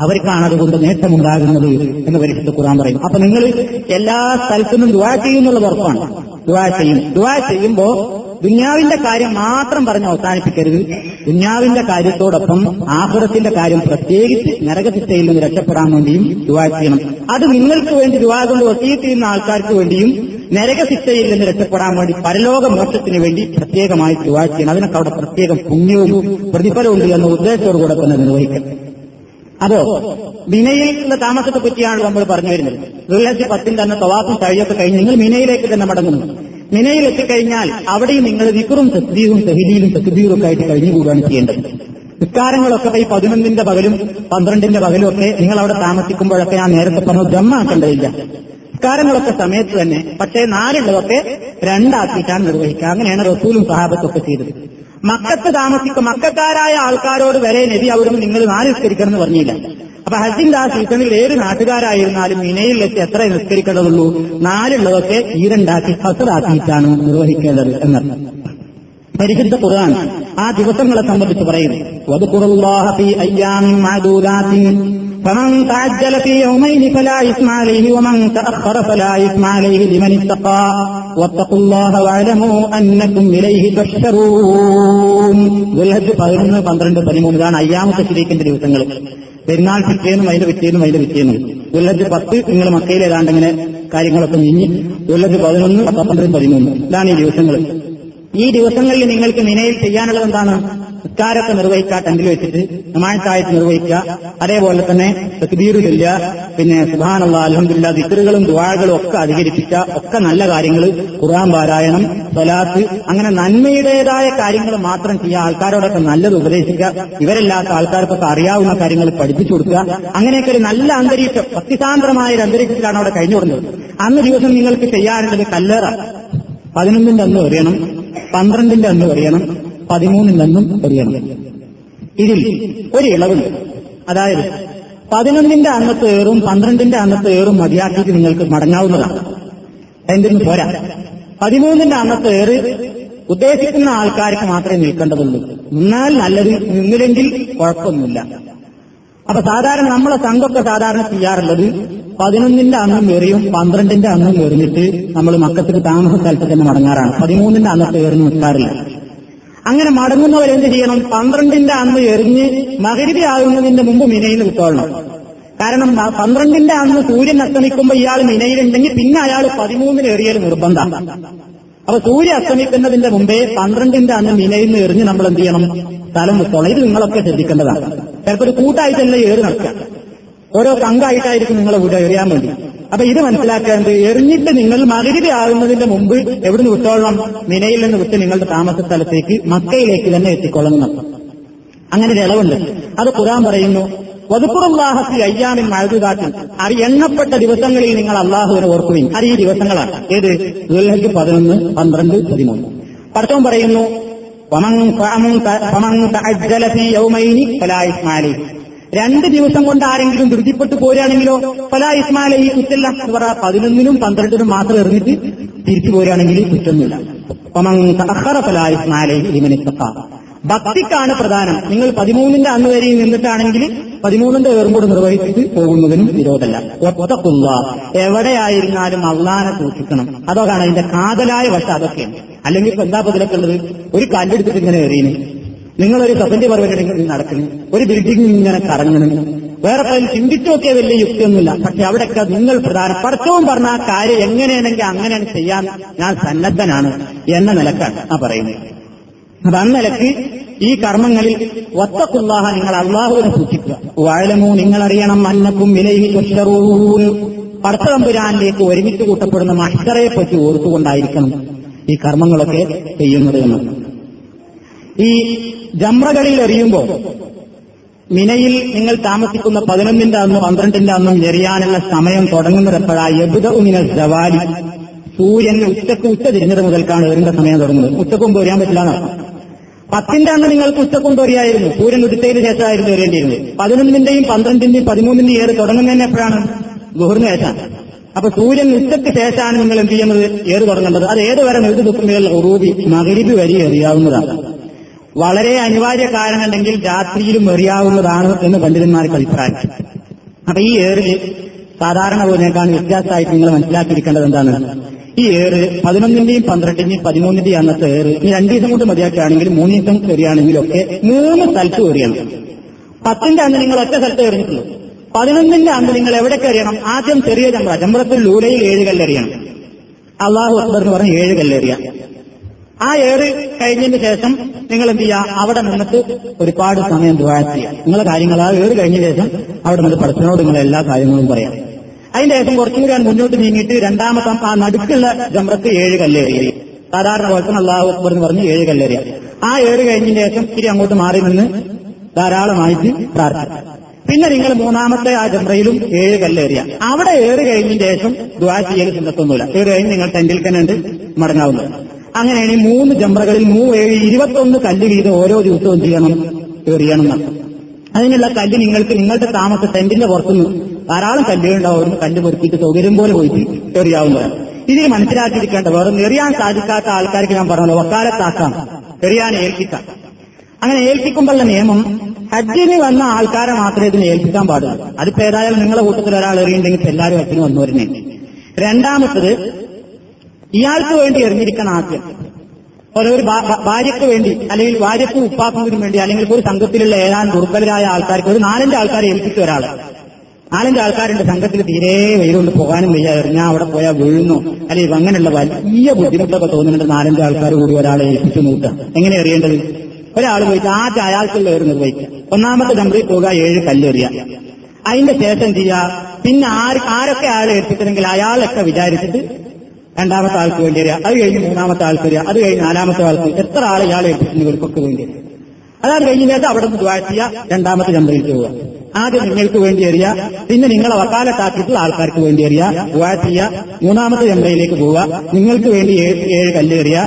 [0.00, 3.44] അവർക്കാണ് അതുകൊണ്ട് നേട്ടമുണ്ടാകുന്നത് എന്ന് പരിശുദ്ധ ഖുറാൻ പറയും അപ്പൊ നിങ്ങൾ
[3.88, 6.29] എല്ലാ സ്ഥലത്തുനിന്നും ദുവാ ചെയ്യുന്നുള്ളത് ഉറപ്പാണ്.
[6.46, 7.12] ദുവാ ചെയ്യും.
[7.12, 10.86] ദുവാ ചെയ്യുമ്പോ ദുന്യാവിന്റെ കാര്യം മാത്രം പറഞ്ഞ് അവസാനിപ്പിക്കരുത്.
[11.26, 17.00] ദുന്യാവിന്റെ കാര്യത്തോടൊപ്പം ആഹുറത്തിന്റെ കാര്യം പ്രത്യേകിച്ച് നരകശിക്ഷയിൽ നിന്ന് രക്ഷപ്പെടാൻ വേണ്ടിയും ദുവാ ചെയ്യണം.
[17.30, 23.18] അത് നിങ്ങൾക്ക് വേണ്ടി ദുവാ കൊണ്ട് വസീത്ത് ചെയ്യുന്ന ആൾക്കാർക്ക് വേണ്ടിയും നരകശിക്ഷയിൽ നിന്ന് രക്ഷപ്പെടാൻ വേണ്ടി പരലോക മോക്ഷത്തിന്
[23.18, 24.70] വേണ്ടി പ്രത്യേകമായി ദുവാ ചെയ്യണം.
[24.70, 28.69] അതിനൊക്കെ അവിടെ പ്രത്യേകം പുണ്യവും പ്രതിഫലവും ഉണ്ട് എന്ന ഉദ്ദേശത്തോടു കൂടെ തന്നെ നിർവഹിക്കണം
[29.62, 29.80] അതോ
[30.48, 32.78] മിനയിലേക്കുള്ള താമസത്തെ പറ്റിയാണ് നമ്മൾ പറഞ്ഞു വരുന്നത്.
[33.10, 36.26] വെള്ളിയാഴ്ച പത്തിന് തന്നെ തവാപ്പും കഴിയൊക്കെ കഴിഞ്ഞ് നിങ്ങൾ മിനയിലേക്ക് തന്നെ മടങ്ങുന്നു.
[36.72, 41.58] മിനയിൽ എത്തിക്കഴിഞ്ഞാൽ അവിടെയും നിങ്ങൾ വിക്കുറും തസ്ബീഹും തഹിലിയിലും തസ്ബീറും ഒക്കെ ആയിട്ട് കഴിഞ്ഞുകൂടാണ് ചെയ്യേണ്ടത്.
[42.22, 43.94] നിസ്കാരങ്ങളൊക്കെ ഈ പതിനൊന്നിന്റെ പകലും
[44.32, 48.06] പന്ത്രണ്ടിന്റെ പകലും ഒക്കെ നിങ്ങൾ അവിടെ താമസിക്കുമ്പോഴൊക്കെ ഞാൻ നേരത്തെ പറഞ്ഞു ജമ്മാക്കേണ്ടതില്ല.
[48.80, 52.84] നിസ്കാരങ്ങളൊക്കെ സമയത്ത് തന്നെ പക്ഷേ നാലുള്ളതൊക്കെ രണ്ടാക്കിയിട്ടാണ് നിർവഹിക്കുക.
[52.84, 54.52] അങ്ങനെയാണ് റസൂലും സഹാബത്തൊക്കെ ചെയ്തത്.
[55.04, 59.52] മക്കത്ത് താമസിക്കും മക്കാരായ ആൾക്കാരോട് വരെ നബി അവരും നിങ്ങൾ നാല് നിസ്കരിക്കണം എന്ന് പറഞ്ഞില്ല.
[60.06, 64.06] അപ്പൊ ഹസിന്റെ ആ സീസണിൽ ഏത് നാട്ടുകാരായിരുന്നാലും മിനയിൽ വെച്ച് എത്ര നിസ്കരിക്കേണ്ടതുള്ളൂ?
[64.40, 68.40] നാലുള്ളതൊക്കെ ഈരണ്ടാക്കി ഹസറാക്കിയിട്ടാണ് നിർവഹിക്കേണ്ടത് എന്നർത്ഥം
[69.20, 69.92] പരിശുദ്ധ ഖുർആൻ
[70.38, 71.78] ആ ദിവസങ്ങളെ സംബന്ധിച്ച് പറയുന്നു.
[75.25, 79.43] വദ്കുറുല്ലാഹ ഫീ അയ്യാമിൻ മഅദൂദാത്തിൻ فمن تعجل في يومين فلا إثم عليه ومن تأخر فلا إثم
[79.47, 80.63] عليه لمن اتقى
[81.17, 85.37] واتقوا الله واعلموا أنكم إليه تحشرون
[85.77, 88.81] ദുൽഹജ് പതിനൊന്ന് പന്ത്രണ്ട് പതിമൂന്ന് ഇതാണ് അയ്യാമത്തെ ശരിക്കേണ്ട ദിവസങ്ങൾ
[89.47, 91.37] പെരുന്നാൾ പിറ്റേന്നും അതിന്റെ പിറ്റേന്നും അതിന്റെ പിറ്റേന്നും
[91.73, 93.51] ദുൽഹജ് പത്ത് നിങ്ങൾ മക്കയിൽ ഏതാണ്ട് ഇങ്ങനെ
[93.93, 94.67] കാര്യങ്ങളൊക്കെ നീങ്ങി
[95.09, 97.55] ദുൽഹജ് പതിനൊന്ന് പന്ത്രണ്ട് പതിമൂന്ന് ഇതാണ് ഈ ദിവസങ്ങൾ
[98.43, 100.55] ഈ ദിവസങ്ങളിൽ നിങ്ങൾക്ക് നിലയിൽ ചെയ്യാനുള്ളത് എന്താണ്
[101.20, 102.60] നിസ്കാരത്തെ നിർവഹിക്കുക ടെന്റിൽ വെച്ചിട്ട്
[102.96, 104.18] നമാഴത്തായിട്ട് നിർവഹിക്കുക.
[104.42, 105.08] അതേപോലെ തന്നെ
[105.42, 106.12] തക്ബീർ ചൊല്ലുക.
[106.58, 109.86] പിന്നെ സുബാനുള്ള അലഹമില്ല ദിക്കറുകളും ദുവാകളും ഒക്കെ അധികരിപ്പിക്കുക.
[109.96, 110.84] ഒക്കെ നല്ല കാര്യങ്ങൾ
[111.22, 115.38] ഖുർആൻ പാരായണം സ്വലാത്ത് അങ്ങനെ നന്മയുടേതായ കാര്യങ്ങൾ മാത്രം ചെയ്യുക.
[115.38, 117.08] ആൾക്കാരോടൊക്കെ നല്ലത് ഉപദേശിക്കുക.
[117.20, 119.78] ഇവരല്ലാത്ത ആൾക്കാർക്കൊക്കെ അറിയാവുന്ന കാര്യങ്ങൾ പഠിപ്പിച്ചു കൊടുക്കുക.
[120.14, 123.64] അങ്ങനെയൊക്കെ ഒരു നല്ല അന്തരീക്ഷം ഭക്തിസാന്ദ്രമായ ഒരു അന്തരീക്ഷത്തിലാണ് അവിടെ കഴിഞ്ഞു കൊടുത്തത്
[124.00, 125.86] അന്ന് ദിവസം നിങ്ങൾക്ക് ചെയ്യാനുള്ളത് കല്ലേറ.
[126.76, 127.74] പതിനൊന്നിന്റെ അന്ന് എറിയണം
[128.34, 131.16] പന്ത്രണ്ടിന്റെ അന്ന് എറിയണം പതിമൂന്നിന്റെ അന്നും എറിയണം
[132.18, 132.40] ഇതിൽ
[132.94, 133.46] ഒരു ഇളവുണ്ട്
[134.08, 134.70] അതായത്
[135.12, 139.34] പതിനൊന്നിന്റെ അന്നത്തെ ഏറും പന്ത്രണ്ടിന്റെ അന്നത്തെ ഏറും മതിയാക്കിയിട്ട് നിങ്ങൾക്ക് മടങ്ങാവുന്നതാണ്.
[140.10, 140.74] എന്തിനും പോരാ.
[141.42, 142.76] പതിമൂന്നിന്റെ അന്നത്തെ ഏറ്
[143.28, 145.50] ഉദ്ദേശിക്കുന്ന ആൾക്കാർക്ക് മാത്രമേ നിൽക്കേണ്ടതുള്ളൂ.
[145.72, 148.18] നിന്നാൽ നല്ലത് നിന്നില്ലെങ്കിൽ കുഴപ്പമൊന്നുമില്ല.
[149.28, 151.88] അപ്പൊ സാധാരണ നമ്മളെ സംഘമൊക്കെ സാധാരണ ചെയ്യാറുള്ളത്
[152.20, 157.22] പതിനൊന്നിന്റെ അന്നും എറിയും പന്ത്രണ്ടിന്റെ അന്നും എറിഞ്ഞിട്ട് നമ്മൾ മക്കത്തിന് താമസ സ്ഥലത്ത് തന്നെ മടങ്ങാറാണ്.
[157.22, 158.99] പതിമൂന്നിന്റെ അന്നത്തെ എറിഞ്ഞ് നിൽക്കാറില്ല.
[159.66, 161.00] അങ്ങനെ മടങ്ങുന്നവർ എന്ത് ചെയ്യണം?
[161.00, 165.20] പന്ത്രണ്ടിന്റെ അന്ന് എറിഞ്ഞ് മകരുതി ആകുന്നതിന്റെ മുമ്പ് മിനയിൽ ഉൾക്കൊള്ളണം.
[165.60, 170.94] കാരണം പന്ത്രണ്ടിന്റെ അന്ന് സൂര്യൻ അസ്തമിക്കുമ്പോൾ ഇയാൾ മിനയിലുണ്ടെങ്കിൽ പിന്നെ അയാൾ പതിമൂന്നിന് എറിയൽ നിർബന്ധം.
[171.88, 175.90] അപ്പൊ സൂര്യ അസ്തമിക്കുന്നതിന്റെ മുമ്പേ പന്ത്രണ്ടിന്റെ അന്ന് മിനയിൽ നിന്ന് എറിഞ്ഞ് നമ്മൾ എന്ത് ചെയ്യണം?
[176.10, 177.96] സ്ഥലം വിട്ടോളണം ഇത് നിങ്ങളൊക്കെ ശ്രദ്ധിക്കേണ്ടതാണ്.
[178.26, 179.99] ചിലപ്പോൾ ഒരു കൂട്ടായിട്ടല്ല ഏറ് നടക്കുക.
[180.56, 182.48] ഓരോ പങ്കായിട്ടായിരിക്കും നിങ്ങളെ കൂടെ എറിയാൻ വേണ്ടി.
[182.92, 187.34] അപ്പൊ ഇത് മനസ്സിലാക്കേണ്ടത് എറിഞ്ഞിട്ട് നിങ്ങൾ മകരിതി ആകുന്നതിന്റെ മുമ്പ് എവിടുന്ന് വിട്ടോളണം?
[187.48, 191.00] മിനയിൽ നിന്ന് വിട്ട് നിങ്ങളുടെ താമസ സ്ഥലത്തേക്ക് മക്കയിലേക്ക് തന്നെ എത്തിക്കൊള്ളണം
[191.92, 192.54] അങ്ങനെ ഒരു ഇളവുണ്ട്.
[193.00, 193.80] അത് ഖുർആൻ പറയുന്നു
[194.30, 200.14] വതുക്കുറുല്ലാഹത്തി അയ്യാമിൻ മഴതുകാത്തിൽ അത് എണ്ണപ്പെട്ട ദിവസങ്ങളിൽ നിങ്ങൾ അള്ളാഹുവിനെ ഓർക്കുവിൻ അത് ഈ ദിവസങ്ങളാണ്.
[200.14, 200.54] ഏത്?
[200.70, 202.68] ദുൽഹജ് പതിനൊന്ന് പന്ത്രണ്ട് പതിമൂന്ന്.
[203.16, 204.10] പഠിത്തം പറയുന്നു
[208.94, 215.22] രണ്ട് ദിവസം കൊണ്ട് ആരെങ്കിലും ധൃതിപ്പെട്ട് പോരുകയാണെങ്കിലോ പല ഇസ്മാല ഈ കുറ്റല്ല എന്ന് പതിനൊന്നിനും പന്ത്രണ്ടിനും മാത്രം എറിഞ്ഞിട്ട്
[215.68, 217.00] തിരിച്ചു പോരുകയാണെങ്കിൽ കുറ്റൊന്നുമില്ല.
[220.44, 221.70] ഭക്തിക്കാണ് പ്രധാനം.
[221.70, 226.62] നിങ്ങൾ പതിമൂന്നിന്റെ അന്ന് വരെയും നിന്നിട്ടാണെങ്കിൽ പതിമൂന്നിന്റെ ഏറുമ്പോട് നിർവഹിച്ചിട്ട് പോകുന്നതിനും വിരോധമല്ല.
[227.02, 227.48] ഒത്തക്കുള്ള
[227.98, 230.24] എവിടെയായിരുന്നാലും അള്ളാനെ സൂക്ഷിക്കണം.
[230.30, 232.14] അതൊക്കെയാണ് അതിന്റെ കാതലായ വശം അതൊക്കെയാണ്.
[232.46, 233.60] അല്ലെങ്കിൽ എന്താ പതിലൊക്കെ ഉള്ളത്?
[233.94, 235.39] ഒരു കല്ലെടുത്തിട്ട് ഇങ്ങനെ എറിയുന്നു
[235.80, 239.10] നിങ്ങളൊരു സഫന്റെ പർവതം നടക്കുന്നു ഒരു ബിൽഡിംഗ് ഇങ്ങനെ കറങ്ങണം.
[239.64, 241.50] വേറെ പലരും ചിന്തിച്ചു നോക്കിയ വലിയ യുക്തിയൊന്നുമില്ല.
[241.64, 245.68] പക്ഷെ അവിടെയൊക്കെ നിങ്ങൾ പ്രധാന പഠിച്ചവും പറഞ്ഞ ആ കാര്യം എങ്ങനെയാണെങ്കിൽ അങ്ങനെയാണ് ചെയ്യാൻ
[246.00, 246.90] ഞാൻ സന്നദ്ധനാണ്
[247.38, 248.56] എന്ന നിലക്കാണ് ആ പറയുന്നത്.
[249.46, 250.08] അപ്പൊ അന്നലക്ക്
[250.62, 253.76] ഈ കർമ്മങ്ങളിൽ ഒത്തക്കുള്ളാഹ നിങ്ങൾ അള്ളാഹുവിനെ സൂക്ഷിക്കുക.
[253.98, 256.16] വാഴലമോ നിങ്ങളറിയണം അന്നക്കും വിലയിൽ
[257.64, 261.32] പടത്തമ്പുരാനിലേക്ക് ഒരുമിച്ച് കൂട്ടപ്പെടുന്ന മഷറയെ പറ്റി ഓർത്തുകൊണ്ടായിരിക്കണം
[261.90, 262.62] ഈ കർമ്മങ്ങളൊക്കെ
[262.98, 263.40] ചെയ്യുന്നത്
[265.04, 265.10] ഈ
[265.74, 266.88] ജമ്രകളിൽ എറിയുമ്പോൾ
[268.12, 274.38] മിനയിൽ നിങ്ങൾ താമസിക്കുന്ന പതിനൊന്നിന്റെ അന്നും പന്ത്രണ്ടിന്റെ അന്നും എറിയാനുള്ള സമയം തുടങ്ങുന്നത് എപ്പോഴാണ് യബുദുമിന ജവാലി.
[275.18, 277.98] സൂര്യൻ ഉച്ചയ്ക്ക് ഉച്ച തിരിഞ്ഞത് മുതൽക്കാണ് എറിന്റെ സമയം തുടങ്ങുന്നത്.
[277.98, 279.08] ഉച്ചക്കും എറിയാൻ പറ്റില്ല എന്നാണ്
[279.92, 286.48] പത്തിന്റെ അന്ന് നിങ്ങൾക്ക് ഉച്ചക്കും എറിയായിരുന്നു സൂര്യൻ ഉദിച്ചതിന് ശേഷമായിരുന്നു എറിയേണ്ടിയിരുന്നത് പതിനൊന്നിന്റെയും പന്ത്രണ്ടിന്റെയും പതിമൂന്നിന്റെയും ഏറ് തുടങ്ങുന്നതിന് എപ്പോഴാണ്?
[286.98, 287.56] ഗുഹറിന് ശേഷം
[288.16, 290.48] അപ്പൊ സൂര്യൻ ഉച്ചയ്ക്ക് ശേഷമാണ് നിങ്ങൾ എന്ത് ചെയ്യുന്നത്?
[290.48, 291.04] ഏറ് തുടങ്ങേണ്ടത്.
[291.04, 294.59] അത് ഏതുവരെ വരെ ദുഃഖമേൽ ഉറൂബി മകരിബ് വരി എറിയാവുന്നതാണ്.
[295.16, 299.56] വളരെ അനിവാര്യ കാരണമുണ്ടെങ്കിൽ രാത്രിയിലും എറിയാവുന്നതാണ് എന്ന് പണ്ഡിതന്മാർക്ക് അഭിപ്രായം
[300.48, 301.08] അപ്പൊ ഈ ഏറിൽ
[301.80, 304.52] സാധാരണ പോലിനേക്കാൾ വ്യത്യാസമായിട്ട് നിങ്ങൾ മനസ്സിലാക്കിയിരിക്കേണ്ടത് എന്താണ്?
[305.18, 310.64] ഈ ഏറ് പതിനൊന്നിന്റെയും പന്ത്രണ്ടിന്റെയും പതിമൂന്നിന്റെയും അന്നത്തെ ഏറ് ഈ രണ്ടു ദിവസം കൊണ്ട് മതിയാക്കുകയാണെങ്കിലും മൂന്ന് ദിവസം എറിയാണെങ്കിലും
[310.64, 312.16] ഒക്കെ മൂന്ന് സ്ഥലത്ത് എറിയണം
[313.06, 314.64] പത്തിന്റെ അന്ന് നിങ്ങൾ ഒറ്റ സ്ഥലത്ത് എറിഞ്ഞിട്ടുള്ളൂ
[315.16, 319.30] പതിനൊന്നിന്റെ അന്ന് നിങ്ങൾ എവിടെ കയറിയണം ആദ്യം ചെറിയ ചമ്പ്ര ചമ്പ്രത്തിൽ ലൂലയിൽ ഏഴ് കല്ലെറിയണം.
[320.20, 321.80] അള്ളാഹു അക്ബർ എന്ന് പറഞ്ഞ ഏഴ് കല്ലെറിയാം.
[322.82, 324.38] ആ ഏറ് കഴിഞ്ഞതിന് ശേഷം
[324.70, 325.98] നിങ്ങൾ എന്ത് ചെയ്യുക അവിടെ നിന്നിട്ട്
[326.40, 329.30] ഒരുപാട് സമയം ദുവാഴ്ച നിങ്ങളെ കാര്യങ്ങൾ ആ ഏറ് കഴിഞ്ഞ ശേഷം
[329.66, 331.52] അവിടെ നിന്ന് പഠിച്ചതിനോട് നിങ്ങൾ എല്ലാ കാര്യങ്ങളും പറയാം.
[332.14, 336.50] അതിന്റെ ശേഷം കുറച്ചും കൂടി മുന്നോട്ട് നീങ്ങിയിട്ട് രണ്ടാമത്തെ ആ നടുക്കുള്ള ജമ്രത്ത് ഏഴ് കല്ലേറിയ
[336.94, 338.98] സാധാരണ പോലെ അള്ളാഹു അക്ബർ എന്ന് പറഞ്ഞ് ഏഴ് കല്ലേറിയ.
[339.44, 341.62] ആ ഏഴ് കഴിഞ്ഞതിന് ശേഷം ഇത്തിരി അങ്ങോട്ട് മാറി നിന്ന്
[342.16, 343.66] ധാരാളമായിട്ട് പ്രാർത്ഥിക്കും.
[344.08, 346.64] പിന്നെ നിങ്ങൾ മൂന്നാമത്തെ ആ ജംറയിലും ഏഴ് കല്ലേറിയ.
[346.80, 350.74] അവിടെ ഏറ് കഴിഞ്ഞതിന് ശേഷം ദ്വാ ചെയ്യൽ ചിന്തത്തൊന്നുമില്ല ഏറ് കഴിഞ്ഞ് നിങ്ങൾ ടെന്റിൽ തന്നെ ഉണ്ട്
[351.18, 356.12] മടങ്ങാവുന്നത് അങ്ങനെയാണ് ഈ മൂന്ന് ജംറകളിൽ ഏഴ് ഇരുപത്തൊന്ന് കല്ല് വീതം ഓരോ ദിവസവും ചെയ്യണം
[356.74, 357.36] എറിയണം എന്നർത്ഥം
[357.94, 364.34] അതിനുള്ള കല്ല് നിങ്ങൾക്ക് നിങ്ങളുടെ താമസ ടെന്റിന്റെ പുറത്തുനിന്ന് ധാരാളം കല്ലുകളുണ്ടാവും കല്ല് പൊരുത്തിയിട്ട് സൗകര്യം പോലെ പോയിട്ട് എറിയാവുന്നതാണ്
[364.68, 368.68] ഇതിൽ മനസ്സിലാക്കിയിരിക്കേണ്ട വേറെ എറിയാൻ സാധിക്കാത്ത ആൾക്കാർക്ക് ഞാൻ പറഞ്ഞല്ലോ വക്കാലത്താക്കാം
[369.06, 369.80] എറിയാൻ ഏൽപ്പിക്കാം.
[370.62, 372.00] അങ്ങനെ ഏൽപ്പിക്കുമ്പോഴുള്ള നിയമം
[372.34, 374.96] ഹജ്ജിന് വന്ന ആൾക്കാരെ മാത്രമേ ഇതിനെ ഏൽപ്പിക്കാൻ പാടുള്ളൂ.
[374.98, 377.86] അതിപ്പോ ഏതായാലും നിങ്ങളുടെ കൂട്ടത്തിൽ ഒരാൾ എറിയുണ്ടെങ്കിൽ എല്ലാവരും ഹജ്ജിന് വന്നു വരുന്നേ
[378.58, 379.30] രണ്ടാമത്തത്
[380.54, 382.30] ഇയാൾക്ക് വേണ്ടി എറിഞ്ഞിരിക്കണം ആദ്യം.
[383.26, 388.76] ഭാ- ഭാര്യയ്ക്ക് വേണ്ടി അല്ലെങ്കിൽ ഭാര്യയ്ക്കും ഉപ്പാക്കുന്നതിനും വേണ്ടി അല്ലെങ്കിൽ ഒരു സംഘത്തിലുള്ള ഏതാനും ദുർബലരായ ആൾക്കാർക്ക് ഒരു നാലഞ്ച്
[388.76, 389.64] ആൾക്കാരെ ഏൽപ്പിച്ച ഒരാൾ
[390.52, 393.08] നാലഞ്ച് ആൾക്കാരുണ്ട് സംഘത്തിൽ തീരെ വെയിലുകൊണ്ട് പോകാനും വയ്യ.
[393.08, 394.66] എറിഞ്ഞാൽ അവിടെ പോയാൽ വീഴുന്നു.
[394.70, 399.86] അല്ലെങ്കിൽ അങ്ങനെയുള്ള വലിയ ബുദ്ധിമുട്ടൊക്കെ തോന്നുന്നുണ്ട് നാലഞ്ച് ആൾക്കാർ കൂടി ഒരാളെ ഏൽപ്പിച്ചു നോക്കുക എങ്ങനെ എറിയേണ്ടത്?
[400.16, 402.06] ഒരാൾ പോയിട്ട് ആദ്യം അയാൾക്കുള്ള ഒരു നിർവഹിക്കുക.
[402.32, 404.08] ഒന്നാമത്തെ നമ്പറിൽ പോകുക ഏഴ് കല്ലെറിയ.
[404.86, 406.06] അതിന്റെ ശേഷം ചെയ്യുക?
[406.24, 409.49] പിന്നെ ആര് ആരൊക്കെ അയാളെ ഏൽപ്പിച്ചിട്ടുണ്ടെങ്കിൽ അയാളൊക്കെ വിചാരിച്ചിട്ട്
[410.00, 413.82] രണ്ടാമത്തെ ആൾക്ക് വേണ്ടി വരിക അത് കഴിഞ്ഞ് മൂന്നാമത്തെ ആൾക്ക് വരിക അത് കഴിഞ്ഞ് നാലാമത്തെ ആൾക്ക് എത്ര ആൾ
[413.86, 415.16] ഇയാളെ ഏൽപ്പിച്ചിട്ടുണ്ട് ഇവർക്കൊക്കെ വേണ്ടി വരിക
[415.84, 416.94] അതാണ് കഴിഞ്ഞ നേരത്തെ അവിടെ നിന്ന് ദ്വാ
[417.52, 418.48] രണ്ടാമത്തെ നമ്പറിൽ പോവുക.
[419.00, 420.06] ആദ്യം നിങ്ങൾക്ക് വേണ്ടി എറിയ
[420.48, 422.62] പിന്നെ നിങ്ങളെ വക്കാലത്താക്കിയിട്ടുള്ള ആൾക്കാർക്ക് വേണ്ടി എറിയ
[422.94, 423.44] ദ്വാ ചെയ്യുക
[423.82, 425.00] മൂന്നാമത്തെ ജമ്പയിലേക്ക് പോവുക
[425.34, 425.94] നിങ്ങൾക്ക് വേണ്ടി
[426.38, 426.98] ഏഴ് കല്ലേറിയ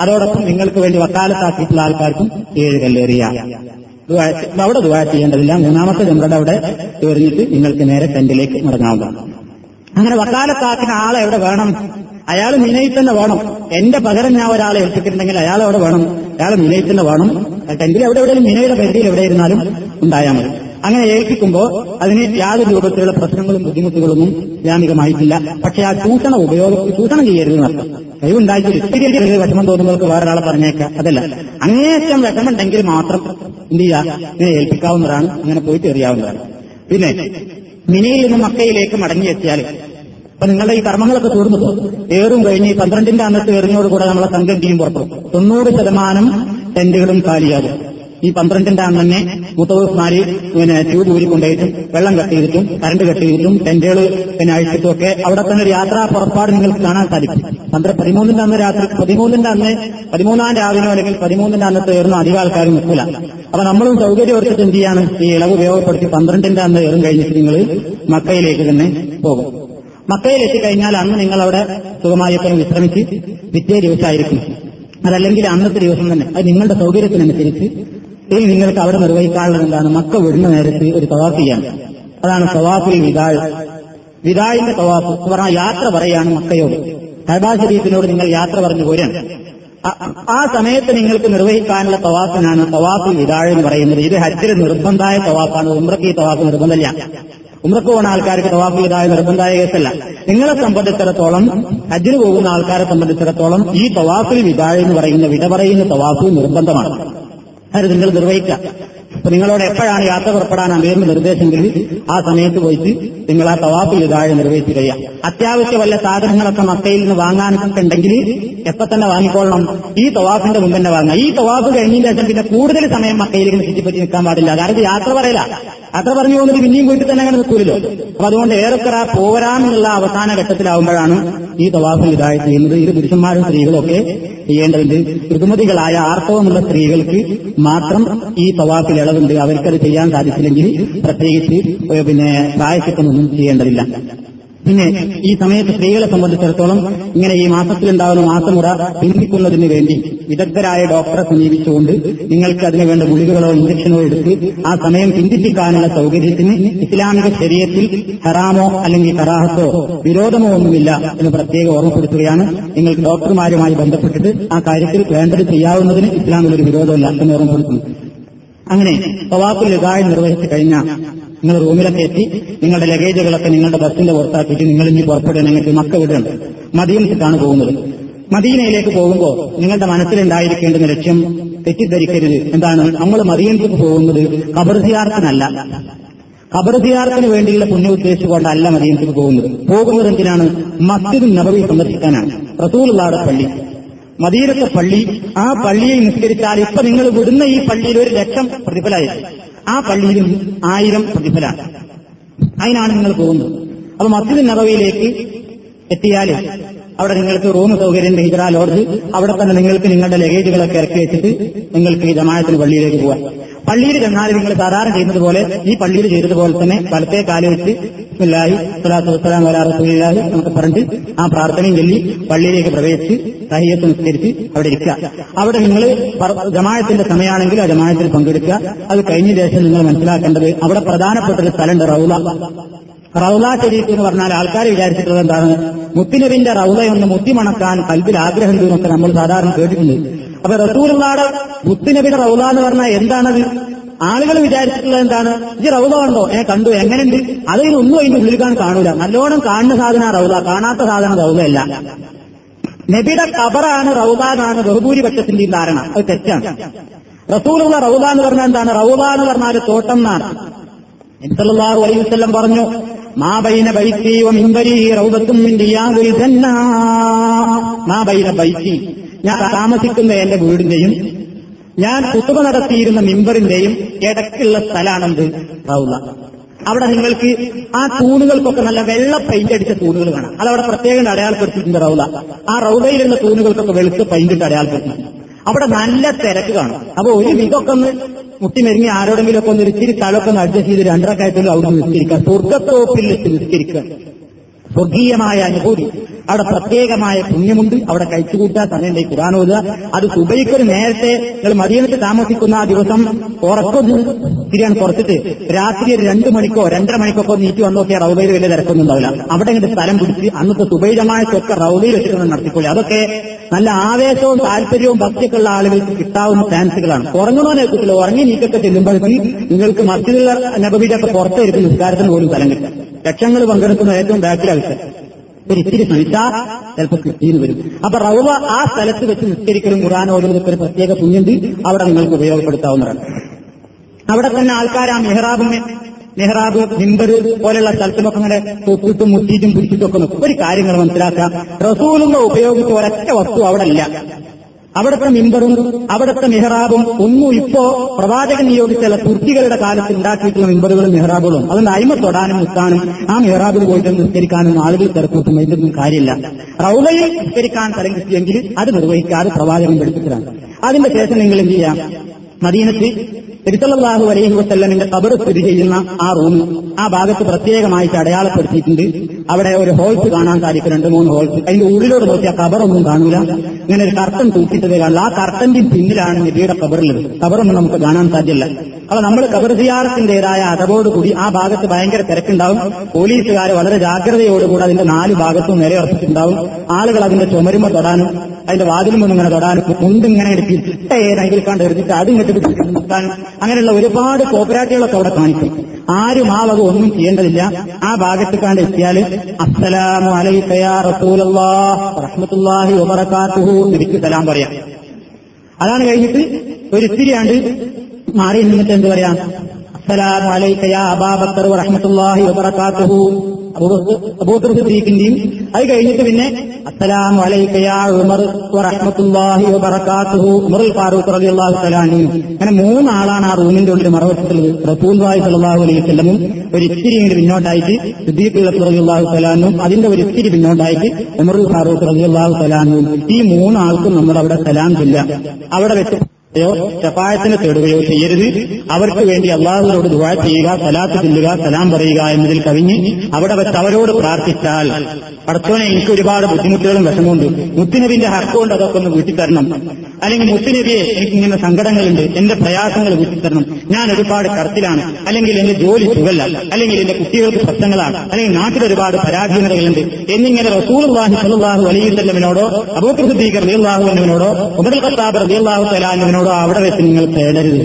[0.00, 2.28] അതോടൊപ്പം നിങ്ങൾക്ക് വേണ്ടി വക്കാലത്താക്കിയിട്ടുള്ള ആൾക്കാർക്കും
[2.64, 3.24] ഏഴ് കല്ലേറിയ
[4.62, 6.56] അവിടെ ദുവാ ചെയ്യേണ്ടതില്ല മൂന്നാമത്തെ ജമ്പയുടെ അവിടെ
[7.10, 9.20] എറിഞ്ഞിട്ട് നിങ്ങൾക്ക് നേരെ ടെന്റിലേക്ക് മടങ്ങാവുന്നതാണ്
[9.96, 11.70] അങ്ങനെ വക്കാലത്താക്കിന് ആളെ എവിടെ വേണം?
[12.28, 13.38] അയാൾ മിനയിൽ തന്നെ വേണം.
[13.72, 16.02] എന്റെ പകരം ഞാൻ ഒരാളെ ഏൽപ്പിച്ചിട്ടുണ്ടെങ്കിൽ അയാൾ അവിടെ വേണം.
[16.40, 17.28] അയാൾ മിനയിൽ തന്നെ വേണം
[17.80, 20.50] ടെന്റിൽ എവിടെ എവിടെയും മിനയുടെ പരിധിയിൽ എവിടെ ഇരുന്നാലും ഉണ്ടായാൽ മതി.
[20.84, 28.02] അങ്ങനെ ഏൽപ്പിക്കുമ്പോൾ അതിന് യാതൊരു രൂപത്തിലുള്ള പ്രശ്നങ്ങളും ബുദ്ധിമുട്ടുകളൊന്നും ഇസ്ലാമികമായിട്ടില്ല പക്ഷെ ആ ചൂഷണ ഉപയോഗം ചൂഷണം ചെയ്യരുത് നടത്തും
[28.22, 28.68] കഴിവുണ്ടായിട്ട്
[29.42, 30.98] വിഷമം തോന്നുന്നവർക്ക് വേറൊരാളെ പറഞ്ഞേക്കാം.
[30.98, 31.20] അതല്ല
[31.62, 33.22] അങ്ങേയറ്റം വിഷമുണ്ടെങ്കിൽ മാത്രം
[33.72, 34.18] എന്ത് ചെയ്യുക?
[34.34, 35.30] ഇങ്ങനെ ഏൽപ്പിക്കാവുന്നതാണ്.
[35.42, 36.38] അങ്ങനെ പോയിട്ട് എറിയാവുന്നതാണ്.
[36.90, 37.10] പിന്നെ
[37.90, 39.64] മിനിയിൽ നിന്ന് മക്കയിലേക്ക് മടങ്ങിയെത്തിയാൽ
[40.42, 41.58] അപ്പൊ നിങ്ങളുടെ ഈ കർമ്മങ്ങളൊക്കെ തീർന്നു.
[42.20, 43.52] ഏറും കഴിഞ്ഞ് ഈ പന്ത്രണ്ടിന്റെ അന്നത്തെ
[43.92, 45.02] കൂടെ നമ്മളെ സംഘം ടീം പുറത്തു
[45.34, 46.26] തൊണ്ണൂറ് ശതമാനം
[46.76, 47.74] ടെന്റുകളും കാലിയാകും.
[48.26, 49.20] ഈ പന്ത്രണ്ടിന്റെ അന്ന് തന്നെ
[49.58, 50.18] മുത്തവസ്മാര്
[50.54, 53.98] പിന്നെ ട്യൂബ് ഊരിക്കൊണ്ടുപോയിട്ടും വെള്ളം കട്ട് ചെയ്തിട്ടും കറണ്ട് കട്ട് ചെയ്തിട്ടും ടെന്റുകൾ
[54.38, 57.40] പിന്നെ അഴിച്ചിട്ടും ഒക്കെ അവിടെ തന്നെ ഒരു യാത്രാ പുറപ്പാട് നിങ്ങൾക്ക് കാണാൻ സാധിക്കും.
[57.72, 59.72] പന്ത്രണ്ട് പതിമൂന്നിന്റെ അന്ന് രാത്രി പതിമൂന്നിന്റെ അന്ന്
[60.12, 63.02] പതിമൂന്നാം രാവിലെ അല്ലെങ്കിൽ പതിമൂന്നിന്റെ അന്നത്തെ ഏറുന്ന അധിക ആൾക്കാരും നിൽക്കില്ല
[63.52, 65.04] അപ്പൊ നമ്മളും സൗകര്യം ഓർത്തിട്ട് എന്ത് ചെയ്യാണ്?
[65.24, 67.56] ഈ ഇളവ് ഉപയോഗപ്പെടുത്തി പന്ത്രണ്ടിന്റെ അന്ന് ഏറും കഴിഞ്ഞിട്ട് നിങ്ങൾ
[68.16, 68.88] മക്കയിലേക്ക് തന്നെ
[69.26, 69.46] പോകും.
[70.08, 73.00] മക്കയിൽ എത്തിക്കഴിഞ്ഞാൽ അന്ന് നിങ്ങൾ അവിടെ സുഖമായപ്പോഴും വിശ്രമിച്ച്
[73.52, 74.38] പിറ്റേ ദിവസമായിരിക്കും.
[75.06, 76.26] അതല്ലെങ്കിൽ അന്നത്തെ ദിവസം തന്നെ.
[76.36, 77.64] അത് നിങ്ങളുടെ സൗകര്യത്തിനനുസരിച്ച്
[78.34, 79.88] ഇനി നിങ്ങൾക്ക് അവിടെ നിർവഹിക്കാനുള്ളത് എന്താണ്?
[79.88, 81.80] മക്ക വിടുന്ന നേരത്ത് ഒരു തവാഫ് ചെയ്യാണ്.
[82.24, 83.52] അതാണ് തവാഫുൽ വിതാൾ
[84.24, 87.02] വിതാഴിന്റെ തവാഫ് പറഞ്ഞാൽ യാത്ര പറയാണ് മക്കയോട്.
[87.28, 89.42] കൈബാ ശരീരത്തിനോട് നിങ്ങൾ യാത്ര പറഞ്ഞു പോരാണ്
[90.28, 94.00] ആ- സമയത്ത് നിങ്ങൾക്ക് നിർവഹിക്കാനുള്ള തവാഫിനാണ് തവാഫിൽ വിതാഴ് എന്ന് പറയുന്നത്.
[94.00, 95.68] ഇത് ഹജ്ജിൽ നിർബന്ധമായ തവാഫാണ്.
[95.68, 96.94] ഉമ്രക്ക് തവാഫ് നിർബന്ധമില്ല.
[97.64, 99.92] ഉമ്രക്ക് പോകുന്ന ആൾക്കാർക്ക് തവാഫ് വിദായ നിർബന്ധമായ കേസല്ല.
[100.28, 107.14] നിങ്ങളെ സംബന്ധിച്ചിടത്തോളം ഹജ്ജിന് പോകുന്ന ആൾക്കാരെ സംബന്ധിച്ചിടത്തോളം ഈ തവാഫിൽ വിദായ എന്ന് പറയുന്ന വിട പറയുന്ന തവാഫ് നിർബന്ധമാണ്.
[107.74, 108.58] അത് നിങ്ങൾ നിർവഹിക്കുക.
[109.16, 114.72] അപ്പൊ നിങ്ങളോട് എപ്പോഴാണ് യാത്ര പുറപ്പെടാൻ അമീറിന് നിർദ്ദേശമെങ്കിൽ ആ സമയത്ത് പോയിട്ട് നിങ്ങൾ ആ തവാഫ് താഴെ നിർവഹിച്ചു
[114.78, 118.14] കഴിയാം അത്യാവശ്യ വല്ല സാധനങ്ങളൊക്കെ മക്കയിൽ നിന്ന് വാങ്ങാനൊക്കെ ഉണ്ടെങ്കിൽ
[118.70, 119.62] എപ്പോ തന്നെ വാങ്ങിക്കൊള്ളണം
[120.02, 121.16] ഈ തവാഫിന്റെ മുമ്പ് തന്നെ വാങ്ങാം.
[121.24, 124.50] ഈ തവാഫ് കഴിഞ്ഞതിന് ശേഷം പിന്നെ കൂടുതൽ സമയം മക്കയിലേക്ക് ചുറ്റിപ്പറ്റി നിൽക്കാൻ പാടില്ല.
[124.60, 125.42] കാരണം യാത്ര പറയില്ല
[125.94, 127.74] യാത്ര പറഞ്ഞു പോകുന്നത് പിന്നെയും വീട്ടിൽ തന്നെ അങ്ങനെ നിൽക്കൂലോ
[128.12, 131.16] അപ്പൊ അതുകൊണ്ട് ഏറെക്കുറെ പോരാമെന്നുള്ള അവസാന ഘട്ടത്തിലാവുമ്പോഴാണ്
[131.64, 132.76] ഈ തവാഫ് ഇതായി ചെയ്യുന്നത്.
[132.84, 133.98] ഇത് പുരുഷന്മാരും സ്ത്രീകളും ഒക്കെ
[134.46, 134.96] ചെയ്യേണ്ടതുണ്ട്.
[135.34, 137.18] ഋതുമതികളായ ആർത്തവമുള്ള സ്ത്രീകൾക്ക്
[137.66, 138.02] മാത്രം
[138.44, 139.34] ഈ തവാഫിൽ ഇളവുണ്ട്.
[139.44, 140.66] അവർക്കത് ചെയ്യാൻ സാധിച്ചില്ലെങ്കിൽ
[141.06, 141.58] പ്രത്യേകിച്ച്
[142.08, 142.30] പിന്നെ
[142.86, 143.82] പിന്നെ പ്രായശിത്വമൊന്നും ചെയ്യേണ്ടതില്ല.
[144.66, 144.84] പിന്നെ
[145.28, 146.76] ഈ സമയത്ത് സ്ത്രീകളെ സംബന്ധിച്ചിടത്തോളം
[147.16, 148.66] ഇങ്ങനെ ഈ മാസത്തിലുണ്ടാകുന്ന മാസമുറ
[149.00, 149.94] പിന്തിക്കുന്നതിന് വേണ്ടി
[150.28, 151.92] വിദഗ്ധരായ ഡോക്ടറെ സമീപിച്ചുകൊണ്ട്
[152.32, 154.32] നിങ്ങൾക്ക് അതിനു വേണ്ട ഗുളികകളോ ഇഞ്ചക്ഷനോ എടുത്ത്
[154.66, 156.54] ആ സമയം പിന്തിപ്പിക്കാനുള്ള സൗകര്യത്തിന്
[156.86, 157.86] ഇസ്ലാമിക ശരീരത്തിൽ
[158.26, 159.66] ഹറാമോ അല്ലെങ്കിൽ കറാഹത്തോ
[160.06, 162.46] വിരോധമോ ഒന്നുമില്ല എന്ന് പ്രത്യേകം ഓർമ്മപ്പെടുത്തുകയാണ്
[162.76, 167.82] നിങ്ങൾ ഡോക്ടർമാരുമായി ബന്ധപ്പെട്ടിട്ട് ആ കാര്യത്തിൽ വേണ്ടത് ചെയ്യാവുന്നതിന് ഇസ്ലാമിൽ ഒരു വിരോധമില്ല എന്ന് ഓർമ്മപ്പെടുത്തുന്നു.
[168.70, 168.94] അങ്ങനെ
[169.32, 169.74] തവാഫുൽ
[170.08, 170.86] നിർവഹിച്ചു കഴിഞ്ഞാൽ
[171.44, 176.24] നിങ്ങൾ റൂമിലൊക്കെ എത്തി നിങ്ങളുടെ ലഗേജുകളൊക്കെ നിങ്ങളുടെ ബസ്സിന്റെ പുറത്താക്കിയിട്ട് നിങ്ങൾ ഇനി പുറപ്പെടുക നിങ്ങൾക്ക് മക്ക വിടണം
[176.74, 177.74] മദീനത്തിട്ടാണ് പോകുന്നത്.
[178.32, 182.54] മദീനയിലേക്ക് പോകുമ്പോൾ നിങ്ങളുടെ മനസ്സിലുണ്ടായിരിക്കേണ്ടുന്ന ലക്ഷ്യം തെറ്റിദ്ധരിക്കരുത്.
[182.54, 182.96] എന്താണ്?
[182.96, 184.78] നമ്മൾ മദീനത്തേക്ക് പോകുന്നത് ഖബർ
[186.56, 189.50] കബർദിയാർക്കിന് വേണ്ടിയുള്ള പുണ്യം ഉദ്ദേശിച്ചുകൊണ്ടല്ല മദീനത്തിൽ പോകുന്നത്.
[189.50, 190.64] പോകുന്നത് എന്തിനാണ്?
[190.80, 192.30] മസ്ജിദ് നബവി സന്ദർശിക്കാനാണ്.
[192.62, 193.46] റസൂലുള്ളാടെ പള്ളി.
[194.18, 195.00] മദീനത്തെ പള്ളി
[195.36, 199.08] ആ പള്ളിയിൽ നിസ്കരിച്ചാൽ ഇപ്പൊ നിങ്ങൾ വിടുന്ന ഈ പള്ളിയിൽ ഒരു ലക്ഷം പ്രതിഫലമായി
[199.68, 200.28] ആ പള്ളിയിലും
[200.64, 201.46] ആയിരം പ്രതിഫല.
[202.62, 203.52] അതിനാണ് നിങ്ങൾ പോകുന്നത്.
[203.98, 205.08] അപ്പൊ മസ്ജിദ് നബവിയിലേക്ക്
[205.90, 206.28] എത്തിയാൽ
[207.00, 208.82] അവിടെ നിങ്ങൾക്ക് റൂം സൗകര്യം ഹിജറ ലോഡ്ജ്
[209.14, 211.30] അവിടെ തന്നെ നിങ്ങൾക്ക് നിങ്ങളുടെ ലഗേജുകളൊക്കെ ഇറക്കി വെച്ചിട്ട്
[211.74, 213.20] നിങ്ങൾക്ക് ഈ ജമായത്തിന് പള്ളിയിലേക്ക് പോകാം
[213.68, 217.72] പള്ളിയിൽ ചെന്നാൽ നിങ്ങൾ സാധാരണ ചെയ്യുന്നത് പോലെ ഈ പള്ളിയിൽ ചെയ്തതുപോലെ തന്നെ വലത്തെ കാൽ വെച്ച്
[218.22, 221.96] ബിസ്മില്ലാഹി സ്വലാത്തു വസ്സലാം വലാ റസൂലില്ലാഹി നമുക്ക് പറഞ്ഞിട്ട് ആ പ്രാർത്ഥനയും ചൊല്ലി
[222.30, 223.16] പള്ളിയിലേക്ക് പ്രവേശിച്ച്
[223.52, 224.92] സഹിയത്ത് നിസ്കരിച്ച് അവിടെ ഇരിക്കുക.
[225.42, 225.82] അവിടെ നിങ്ങൾ
[226.56, 228.54] ജമായത്തിന്റെ സമയമാണെങ്കിൽ ആ ജമായത്തിൽ പങ്കെടുക്കുക.
[228.92, 232.12] അത് കഴിഞ്ഞ ശേഷം നിങ്ങൾ മനസ്സിലാക്കേണ്ടത് അവിടെ പ്രധാനപ്പെട്ട ഒരു സ്ഥലമുണ്ട് റൗല
[233.22, 235.50] റൗല ശരീഫ് എന്ന് പറഞ്ഞാൽ ആൾക്കാർ വിചാരിച്ചിട്ടുള്ളത് എന്താണ്?
[235.96, 239.96] മുത്തിനബിന്റെ റൗലയൊന്ന് മുത്തി മണക്കാൻ കൽബിൽ ആഗ്രഹം എന്നൊക്കെ നമ്മൾ സാധാരണ കേട്ടിട്ടുണ്ട്.
[240.44, 241.26] അപ്പൊ റസൂലുള്ളാടെ
[241.68, 243.42] മുത്തിനബിയുടെ റൗല എന്ന് പറഞ്ഞാൽ എന്താണത്?
[244.02, 245.58] ആളുകൾ വിചാരിച്ചിട്ടുള്ളത് എന്താണ്?
[245.60, 246.70] ഈ റൗദ ഉണ്ടോ ഏ കണ്ടു.
[246.70, 247.16] എങ്ങനെയുണ്ട്?
[247.48, 248.92] അതിനൊന്നും അതിന്റെ ഉള്ളിൽ കാണാൻ കാണൂല.
[248.92, 251.80] നല്ലോണം കാണുന്ന സാധന റൗദ കാണാത്ത സാധനം റൗദയല്ല.
[252.90, 255.92] നബിയുടെ കബറാണ് റൗദ എന്നാണ് ബഹുഭൂരിപക്ഷത്തിന്റെയും ധാരണ.
[255.96, 256.56] അത് തെറ്റാണ്.
[257.34, 258.74] റസൂലുള്ള റൗദ എന്ന് പറഞ്ഞാൽ എന്താണ്?
[258.74, 260.52] റൗദ എന്ന് പറഞ്ഞാൽ തോട്ടം എന്നാണ്.
[261.60, 262.82] അലൈഹി വസല്ലം പറഞ്ഞു
[263.18, 266.46] മാ ബൈന ബൈത്തി മിമ്പരി റൗദത്തും മിൻ റിയാദിൽ ജന്ന
[267.86, 268.96] മാ ബൈന ബൈത്തി.
[269.24, 271.21] ഞാൻ താമസിക്കുന്ന എന്റെ വീടിന്റെയും
[271.78, 273.72] ഞാൻ കുത്തുക നടത്തിയിരുന്ന മിമ്പറിന്റെയും
[274.08, 275.24] ഇടയ്ക്കുള്ള സ്ഥലമാണെന്ത്
[275.70, 275.94] റൗല
[276.70, 277.28] അവിടെ നിങ്ങൾക്ക്
[277.78, 280.34] ആ തൂണുകൾക്കൊക്കെ നല്ല വെള്ള പെയിന്റ് അടിച്ച തൂണുകൾ കാണാം.
[280.40, 282.02] അതവിടെ പ്രത്യേകം അടയാളപ്പെടുത്തിയിട്ടുണ്ട് റൗല
[282.52, 284.92] ആ റൗലയിലുള്ള തൂണുകൾക്കൊക്കെ വെളുത്ത് പെയിന്റ് ഇട്ട് അടയാളപ്പെടുത്തി
[285.46, 286.80] അവിടെ നല്ല തിരക്ക് കാണും.
[286.98, 287.88] അപ്പൊ ഒരു വിധമൊക്കെ ഒന്ന്
[288.42, 293.82] മുട്ടിമെരുങ്ങി ആരോടെങ്കിലും ഒക്കെ ഒന്ന് ഇച്ചിരി തലൊക്കെ ഒന്ന് അഡ്ജസ്റ്റ് ചെയ്ത് രണ്ടരക്കായത്തിലും അവിടെ നിസ്കരിക്കുക സ്വർഗത്തോപ്പിൽ വെച്ച് നിസ്കരിക്കുക
[294.74, 295.86] സ്വർഗീയമായ അനുഭൂതി.
[296.30, 297.76] അവിടെ പ്രത്യേകമായ പുണ്യമുണ്ട്.
[297.90, 299.56] അവിടെ കഴിച്ചുകൂട്ടാൻ സമയമുണ്ട് ഖുറാൻ ഓതുക.
[299.94, 303.00] അത് സുബൈക്കൊരു നേരത്തെ നിങ്ങൾ മദീനത്ത് താമസിക്കുന്ന ആ ദിവസം
[303.42, 303.96] ഉറക്കൊന്ന്
[304.52, 305.16] തിരിയാൻ കുറച്ചിട്ട്
[305.54, 309.72] രാത്രി ഒരു രണ്ട് മണിക്കോ രണ്ടര മണിക്കോ ഒക്കെ നീറ്റ് വന്നോക്കെ റൗബയിൽ വലിയ തിരക്കൊന്നും ഉണ്ടാവില്ല അവിടെ ഇങ്ങനെ
[309.72, 313.00] സ്ഥലം പിടിച്ച് അന്നത്തെ സുബൈജമായൊക്കെ റൗബയിൽ വെച്ചിട്ട് നടത്തിക്കൊള്ളി അതൊക്കെ
[313.52, 319.10] നല്ല ആവേശവും താല്പര്യവും ഭക്തിയൊക്കെ ഉള്ള ആളുകൾക്ക് കിട്ടാവുന്ന ചാൻസുകളാണ് ഉറങ്ങണോനെ കിട്ടില്ല ഉറങ്ങി നീക്കൊക്കെ ചെല്ലുമ്പോഴേക്ക്
[319.52, 322.72] നിങ്ങൾക്ക് മസ്ജിദുള്ള നബബിയുടെ ഒക്കെ പുറത്തായിരിക്കും നിസ്കാരത്തിന് പോലും സ്ഥലം കിട്ടും
[323.06, 325.01] ലക്ഷങ്ങൾ പങ്കെടുക്കുന്ന ഏറ്റവും ബാക്കിലാവശ്യം
[325.50, 325.60] ഒരു
[325.92, 326.22] നിൽക്കാ
[326.76, 327.56] ചിലപ്പോൾ കിട്ടിയെന്ന് വരും.
[327.86, 331.32] അപ്പൊ റൗവ ആ സ്ഥലത്ത് വെച്ച് നിസ്കരിക്കലും ഖുറാൻ ഓരോരുത്തർ ഒരു പ്രത്യേക പുണ്യണ്ട്
[331.68, 333.00] അവിടെ നിങ്ങൾക്ക് ഉപയോഗപ്പെടുത്താവുന്നതാണ്.
[334.12, 334.98] അവിടെ തന്നെ ആൾക്കാർ ആ
[336.20, 341.30] മെഹ്റാബ് മിമ്പര് പോലെയുള്ള സ്ഥലത്തുമൊക്കെ അങ്ങനെ തൊട്ടിട്ടും മുട്ടിയിട്ടും പിടിച്ചിട്ടും ഒക്കെ നിൽക്കും ഒരു കാര്യങ്ങൾ മനസ്സിലാക്കാം
[341.66, 343.82] റസൂലുള്ള ഉപയോഗിച്ച ഒരൊറ്റ വസ്തു അവിടെ ഇല്ല.
[344.76, 345.52] അവിടുത്തെ മിമ്പറും
[345.90, 347.02] അവിടുത്തെ മെഹ്റാബും.
[347.02, 351.44] ഒന്നും ഇപ്പോ പ്രവാചകൻ നിയോഗിച്ചുള്ള തുർക്കികളുടെ കാലത്ത് ഉണ്ടാക്കിയിട്ടുള്ള മിമ്പറുകളും മെഹ്റാബുകളും.
[351.46, 356.12] അതുകൊണ്ട് അയിമ തൊടാനും മുത്താനും ആ മെഹ്റാബിൽ പോയിട്ട് നിസ്കരിക്കാനും ആളുകൾ തിരക്കൂട്ടും ഇതിലൊന്നും കാര്യമില്ല.
[356.64, 360.26] റൗലയിൽ നിസ്കരിക്കാൻ തരം കിട്ടിയെങ്കിൽ അത് നിർവഹിക്കാതെ പ്രവാചകൻ പഠിപ്പിച്ചതാണ്
[360.64, 362.11] അതിന്റെ ശേഷം നിങ്ങൾ എന്ത് ചെയ്യാം?
[362.42, 362.88] മദീനത്ത്
[363.46, 368.82] തിരുത്തലാഹു അലൈഹി വസ്ല്ലമിന്റെ കബർ സ്ഥിതി ചെയ്യുന്ന ആ റൂം ആ ഭാഗത്ത് പ്രത്യേകമായിട്ട് അടയാളപ്പെടുത്തിയിട്ടുണ്ട്.
[369.30, 370.72] അവിടെ ഒരു ഹോൾസ് കാണാൻ സാധിക്കും.
[370.72, 375.60] രണ്ട് മൂന്ന് ഹോൾസ് അതിന്റെ ഉള്ളിലോട് ആ കബറൊന്നും കാണില്ല ഇങ്ങനെ ഒരു കർട്ടൻ തൂക്കിയിട്ടതേ കാണില്ല ആ കർട്ടന്റെ
[375.60, 378.44] പിന്നിലാണ് നബിയുടെ കബറുള്ളത് കബറൊന്നും നമുക്ക് കാണാൻ സാധ്യമല്ല.
[378.90, 382.72] അപ്പൊ നമ്മൾ കബർ സിയാറത്തിന്റേതായ അതവോടുകൂടി ആ ഭാഗത്ത് ഭയങ്കര തിരക്കുണ്ടാവും.
[382.94, 386.48] പോലീസുകാർ വളരെ ജാഗ്രതയോടുകൂടി അതിന്റെ നാല് ഭാഗത്തും നിലയുറപ്പിച്ചിട്ടുണ്ടാവും.
[386.70, 390.54] ആളുകൾ അതിന്റെ ചുമരുമ തൊടാനും അതിന്റെ വാതിലും ഇങ്ങനെ തൊടാനും മുണ്ടിങ്ങനെ എടുത്തി
[390.96, 392.32] ഏതായി കണ്ട് എടുത്തിട്ട് അത് ഇങ്ങോട്ട്
[392.76, 395.50] നിർത്താനും അങ്ങനെയുള്ള ഒരുപാട് കോപ്പറേറ്റീവുകളൊക്കെ അവിടെ കാണിക്കും.
[395.90, 397.42] ആരും ആ വക ഒന്നും ചെയ്യേണ്ടതില്ല.
[397.84, 398.98] ആ ഭാഗത്ത് കണ്ട് എത്തിയാൽ
[399.44, 404.52] അസ്സലാമു അലൈക്കയാ റസൂലല്ലാഹ് റഹ്മത്തുള്ളാഹി വബറകാതുഹു തിരിച്ച് സലാം പറയാം.
[405.62, 406.22] അതാണ് കഴിഞ്ഞിട്ട്
[406.74, 407.34] ഒരു ഇത്തിരിയാണ്ട്
[408.20, 409.16] മാറി നിന്നിട്ട് എന്ത് പറയാം?
[409.82, 410.28] അസ്സലാമു
[410.74, 412.98] യാ അബാബക്കർ റഹ്മത്തുള്ളാഹി വബറകാതുഹു.
[414.22, 415.14] അബൂബക്കർ സിദ്ദീഖിന്റെയും
[415.54, 416.26] അത് കഴിഞ്ഞിട്ട് പിന്നെ
[416.70, 417.18] അസ്സലാമു
[417.64, 418.20] യാ ഉമർ
[418.56, 420.30] വറഹ്മത്തുള്ളാഹി വബറകാതുഹു.
[420.48, 422.00] ഉമറുൽ ഫാറൂഖ് റളിയല്ലാഹു തആല അൻഹു.
[422.38, 426.16] അങ്ങനെ മൂന്നാളാണ് ആ റൂമിന്റെ ഉള്ളിൽ മറവച്ചിട്ടുള്ളത് റസൂലുള്ളാഹി സല്ലല്ലാഹു അലൈഹി വസല്ലമും
[426.54, 427.74] ഒരു ഇത്തിരി ഇങ്ങോട്ട് പിന്നോട്ടായിട്ട്
[428.06, 430.88] സിദ്ദീഖ് റളിയല്ലാഹു തആല അൻഹും അതിന്റെ ഒരു ഇത്തിരി പിന്നോട്ടായിട്ട്
[431.24, 432.86] ഉമറുൽ ഫാറൂഖ് റളിയല്ലാഹു തആല അൻഹും.
[433.16, 434.96] ഈ മൂന്നാൾക്കും നമ്മൾ അവിടെ സലാം ചൊല്ല
[435.58, 435.98] അവിടെ വെച്ച്
[436.40, 436.50] യോ
[436.82, 438.28] ശഫായത്തിന് തേടുകയോ ചെയ്യരുത്.
[438.70, 442.76] അവർക്ക് വേണ്ടി അള്ളാഹുവിനോട് ദുവാ ചെയ്യുക സലാത്ത് ചെല്ലുക സലാം പറയുക എന്നതിൽ കവിഞ്ഞ്
[443.14, 444.68] അവിടെ വെച്ച് അവരോട് പ്രാർത്ഥിച്ചാൽ.
[445.28, 447.26] പടത്തോനെ എനിക്ക് ഒരുപാട് ബുദ്ധിമുട്ടുകളും വിഷമമുണ്ട്
[447.58, 449.46] മുത്തുനബിന്റെ ഹക്കുകൊണ്ട് അതൊക്കെ ഒന്ന് വീട്ടിത്തരണം.
[450.02, 452.00] അല്ലെങ്കിൽ മുത്തുനബിയെ എനിക്ക് ഇങ്ങനെ സങ്കടങ്ങളുണ്ട്.
[452.00, 456.22] എന്റെ പ്രയാസങ്ങൾ വീട്ടിൽ തരണം ഞാൻ ഒരുപാട് കടത്തിലാണ് അല്ലെങ്കിൽ എന്റെ ജോലി സുഖല്ല
[456.54, 459.82] അല്ലെങ്കിൽ എന്റെ കുട്ടികൾക്ക് പ്രശ്നങ്ങളാണ് അല്ലെങ്കിൽ നാട്ടിൽ ഒരുപാട് പരാധീനതകളുണ്ട്.
[460.14, 460.84] എന്നിങ്ങനെ റസൂൽ
[461.22, 462.44] സലാഹു അലൈവല്ലമിനോടോ
[462.78, 464.30] അബൂക്കർ സിദ്ദീഖ് റളിയല്ലാഹു അൻഹുവിനോടോ
[464.62, 467.64] ഉമർ ഖത്താബ് റളിയല്ലാഹു തലാനുവിനോടോ അവിടെ വെച്ച് നിങ്ങൾ തേടരുത്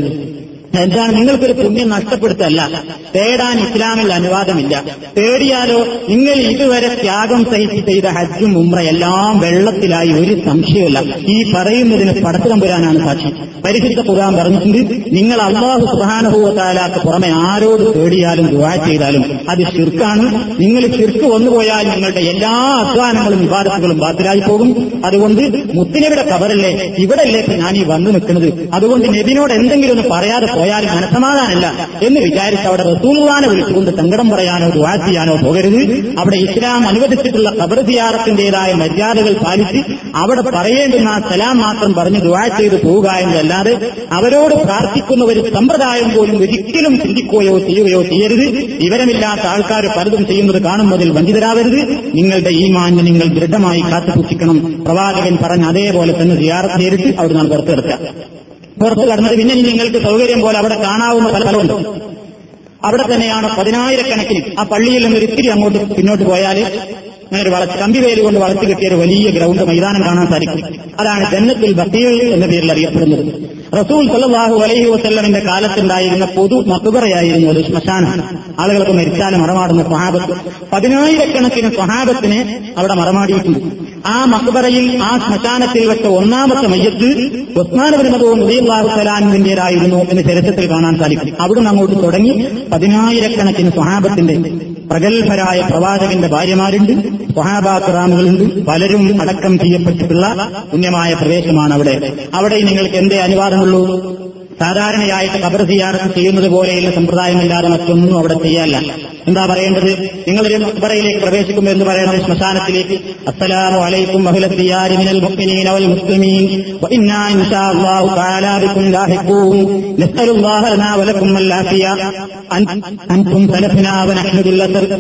[0.76, 2.84] എന്താണ് നിങ്ങൾക്കൊരു പുണ്യം നഷ്ടപ്പെടുത്തല്ല?
[3.16, 4.84] തേടാൻ ഇസ്ലാമിൽ അനുവാദമില്ല.
[5.18, 12.14] തേടിയാലോ നിങ്ങൾ ഇതുവരെ ത്യാഗം സഹിച്ച് ചെയ്ത ഹജ്ജും ഉമ്ര എല്ലാം വെള്ളത്തിലായി ഒരു സംശയമല്ല ഈ പറയുന്നതിന്
[12.62, 13.34] പുരാനാണ് സാക്ഷി.
[13.66, 20.26] പരിശുദ്ധ ഖുർആൻ പറഞ്ഞിട്ടുണ്ട് നിങ്ങൾ അള്ളാഹു സുഹാനുഭവത്താലാക്ക് പുറമെ ആരോട് തേടിയാലും ദുവാ ചെയ്താലും അത് ശിർക്കാണ്.
[20.62, 25.02] നിങ്ങൾ ശിർക്ക് വന്നുപോയാൽ നിങ്ങളുടെ എല്ലാ അധ്വാനങ്ങളും വിവാദത്തുകളും ബാത്തിലായി പോകും.
[25.06, 25.42] അതുകൊണ്ട്
[25.74, 28.70] മുത്തിനവിടെ കവറല്ലേ ഇവിടെയല്ലേ ഞാൻ ഈ വന്നു നിൽക്കുന്നത്.
[28.74, 31.68] അതുകൊണ്ട് നബിനോട് എന്തെങ്കിലും ഒന്ന് പറയാതെ പോയാൽ മനസമാധാനമല്ല
[32.08, 35.84] എന്ന് വിചാരിച്ച് അവിടെ റസൂലുള്ളാനെ വിളിച്ചുകൊണ്ട് സങ്കടം പറയാനോ ദുവാ ചെയ്യാനോ പോകരുത്.
[36.20, 39.82] അവിടെ ഇസ്ലാം അനുവദിച്ചിട്ടുള്ള ഖബർ സിയാറത്തിന്റേതായ മര്യാദകൾ പാലിച്ച്
[40.16, 43.74] അവിടെ പറയേണ്ടുന്ന ആ സലാം മാത്രം പറഞ്ഞ് ദുവാ ചെയ്ത് പോവുക എന്നല്ലാതെ
[44.12, 48.48] അവരോട് പ്രാർത്ഥിക്കുന്ന ഒരു സമ്പ്രദായം പോലും ഒരിക്കലും ചിന്തിക്കുകയോ ചെയ്യുകയോ ചെയ്യരുത്.
[48.84, 51.82] വിവരമില്ലാത്ത ആൾക്കാർ പലതും ചെയ്യുന്നത് കാണുന്നതിൽ വഞ്ചിതരാവരുത്.
[52.14, 54.58] നിങ്ങളുടെ ഈ മാന്യ നിങ്ങൾ ദൃഢമായി കാത്തുസൂക്ഷിക്കണം.
[54.86, 58.47] പ്രവാചകൻ പറഞ്ഞ അതേപോലെ തന്നെ സിയാറത്ത് നേരിട്ട് അവിടെ നാം പുറത്തു കിടക്കുക
[58.82, 59.38] പുറത്തു കടന്നത്.
[59.38, 61.74] പിന്നെ നിങ്ങൾക്ക് സൗകര്യം പോലെ അവിടെ കാണാവുന്ന പല സ്ഥലമുണ്ട്.
[62.86, 66.82] അവിടെ തന്നെയാണ് പതിനായിരക്കണക്കിന് ആ പള്ളിയിൽ നിന്ന് ഒരിത്തിരി അങ്ങോട്ട് പിന്നോട്ട് പോയാൽ
[67.32, 70.82] അങ്ങനെ ഒരു കമ്പി കമ്പിവേലി കൊണ്ട് വളർത്തി കിട്ടിയ ഒരു വലിയ ഗ്രൗണ്ട് മൈതാനം കാണാൻ സാധിക്കും.
[71.00, 73.50] അതാണ് ജന്നത്തിൽ ബക്കീൽ എന്ന പേരിൽ അറിയപ്പെടുന്നത്.
[73.74, 78.40] റസൂൽ സല്ലാഹു അലൈഹി വസ്ല്ലമിന്റെ കാലത്തുണ്ടായിരുന്ന പൊതു മക്കുപറയായിരുന്നു ഒരു ശ്മശാനം.
[78.60, 80.34] ആളുകൾക്ക് മരിച്ചാലും മറമാടുന്ന സ്വഹാബത്ത്.
[80.74, 83.87] പതിനായിരക്കണക്കിന് സ്വഹാബത്തിനെ അവിടെ മറമാടിയിട്ടുണ്ട്.
[84.06, 87.06] ആ മക്ബറയിൽ ആ ശ്മശാനത്തിൽ വെച്ച ഒന്നാമത്തെ മയ്യത്ത്
[88.26, 91.42] ഉദയല്ലാഹു സലാമിന്റേതായിരുന്നു എന്ന് ചരിത്രത്തിൽ കാണാൻ സാധിക്കും.
[91.42, 94.52] അവിടുന്ന് അങ്ങോട്ട് തുടങ്ങി പതിനായിരക്കണക്കിന് സ്വഹാബത്തിന്റെ
[94.88, 96.94] പ്രഗത്ഭരായ പ്രവാചകന്റെ ഭാര്യമാരുണ്ട്
[97.34, 102.14] സ്വഹാബാക്രാമുകളുണ്ട് പലരും അടക്കം ചെയ്യപ്പെട്ടിട്ടുള്ള പുണ്യമായ പ്രവേശമാണ് അവിടെ.
[102.34, 104.18] അവിടെ നിങ്ങൾക്ക് എന്തേ അനുവാദമുള്ളൂ?
[104.62, 108.78] സാധാരണയായിട്ട് കബർ സിയാറത്ത് ചെയ്യുന്നത് പോലെയുള്ള സമ്പ്രദായമല്ലാതെ മറ്റൊന്നും അവിടെ ചെയ്യാല്ല
[109.30, 109.90] എന്താ പറയേണ്ടത്?
[110.28, 112.96] നിങ്ങളൊരു മക്ബറയിലേക്ക് പ്രവേശിക്കുമ്പോൾ എന്ന് പറയണം ശ്മശാനത്തിലേക്ക്.
[113.30, 114.22] അസ്സലാമു അലൈക്കും
[115.00, 116.46] മിനൽ മുഅ്മിനീന വൽ മുസ്ലിമീൻ.
[116.84, 119.58] വഇന്നാ ഇൻഷാ അല്ലാഹു തആല ബികും ലാഹിഖൂൻ.
[120.04, 121.88] നസ്അലുല്ലാഹ ലനാ വലക്കും അൽആഫിയ
[123.16, 124.42] അൻതും സലഫനാ വ നഹ്നു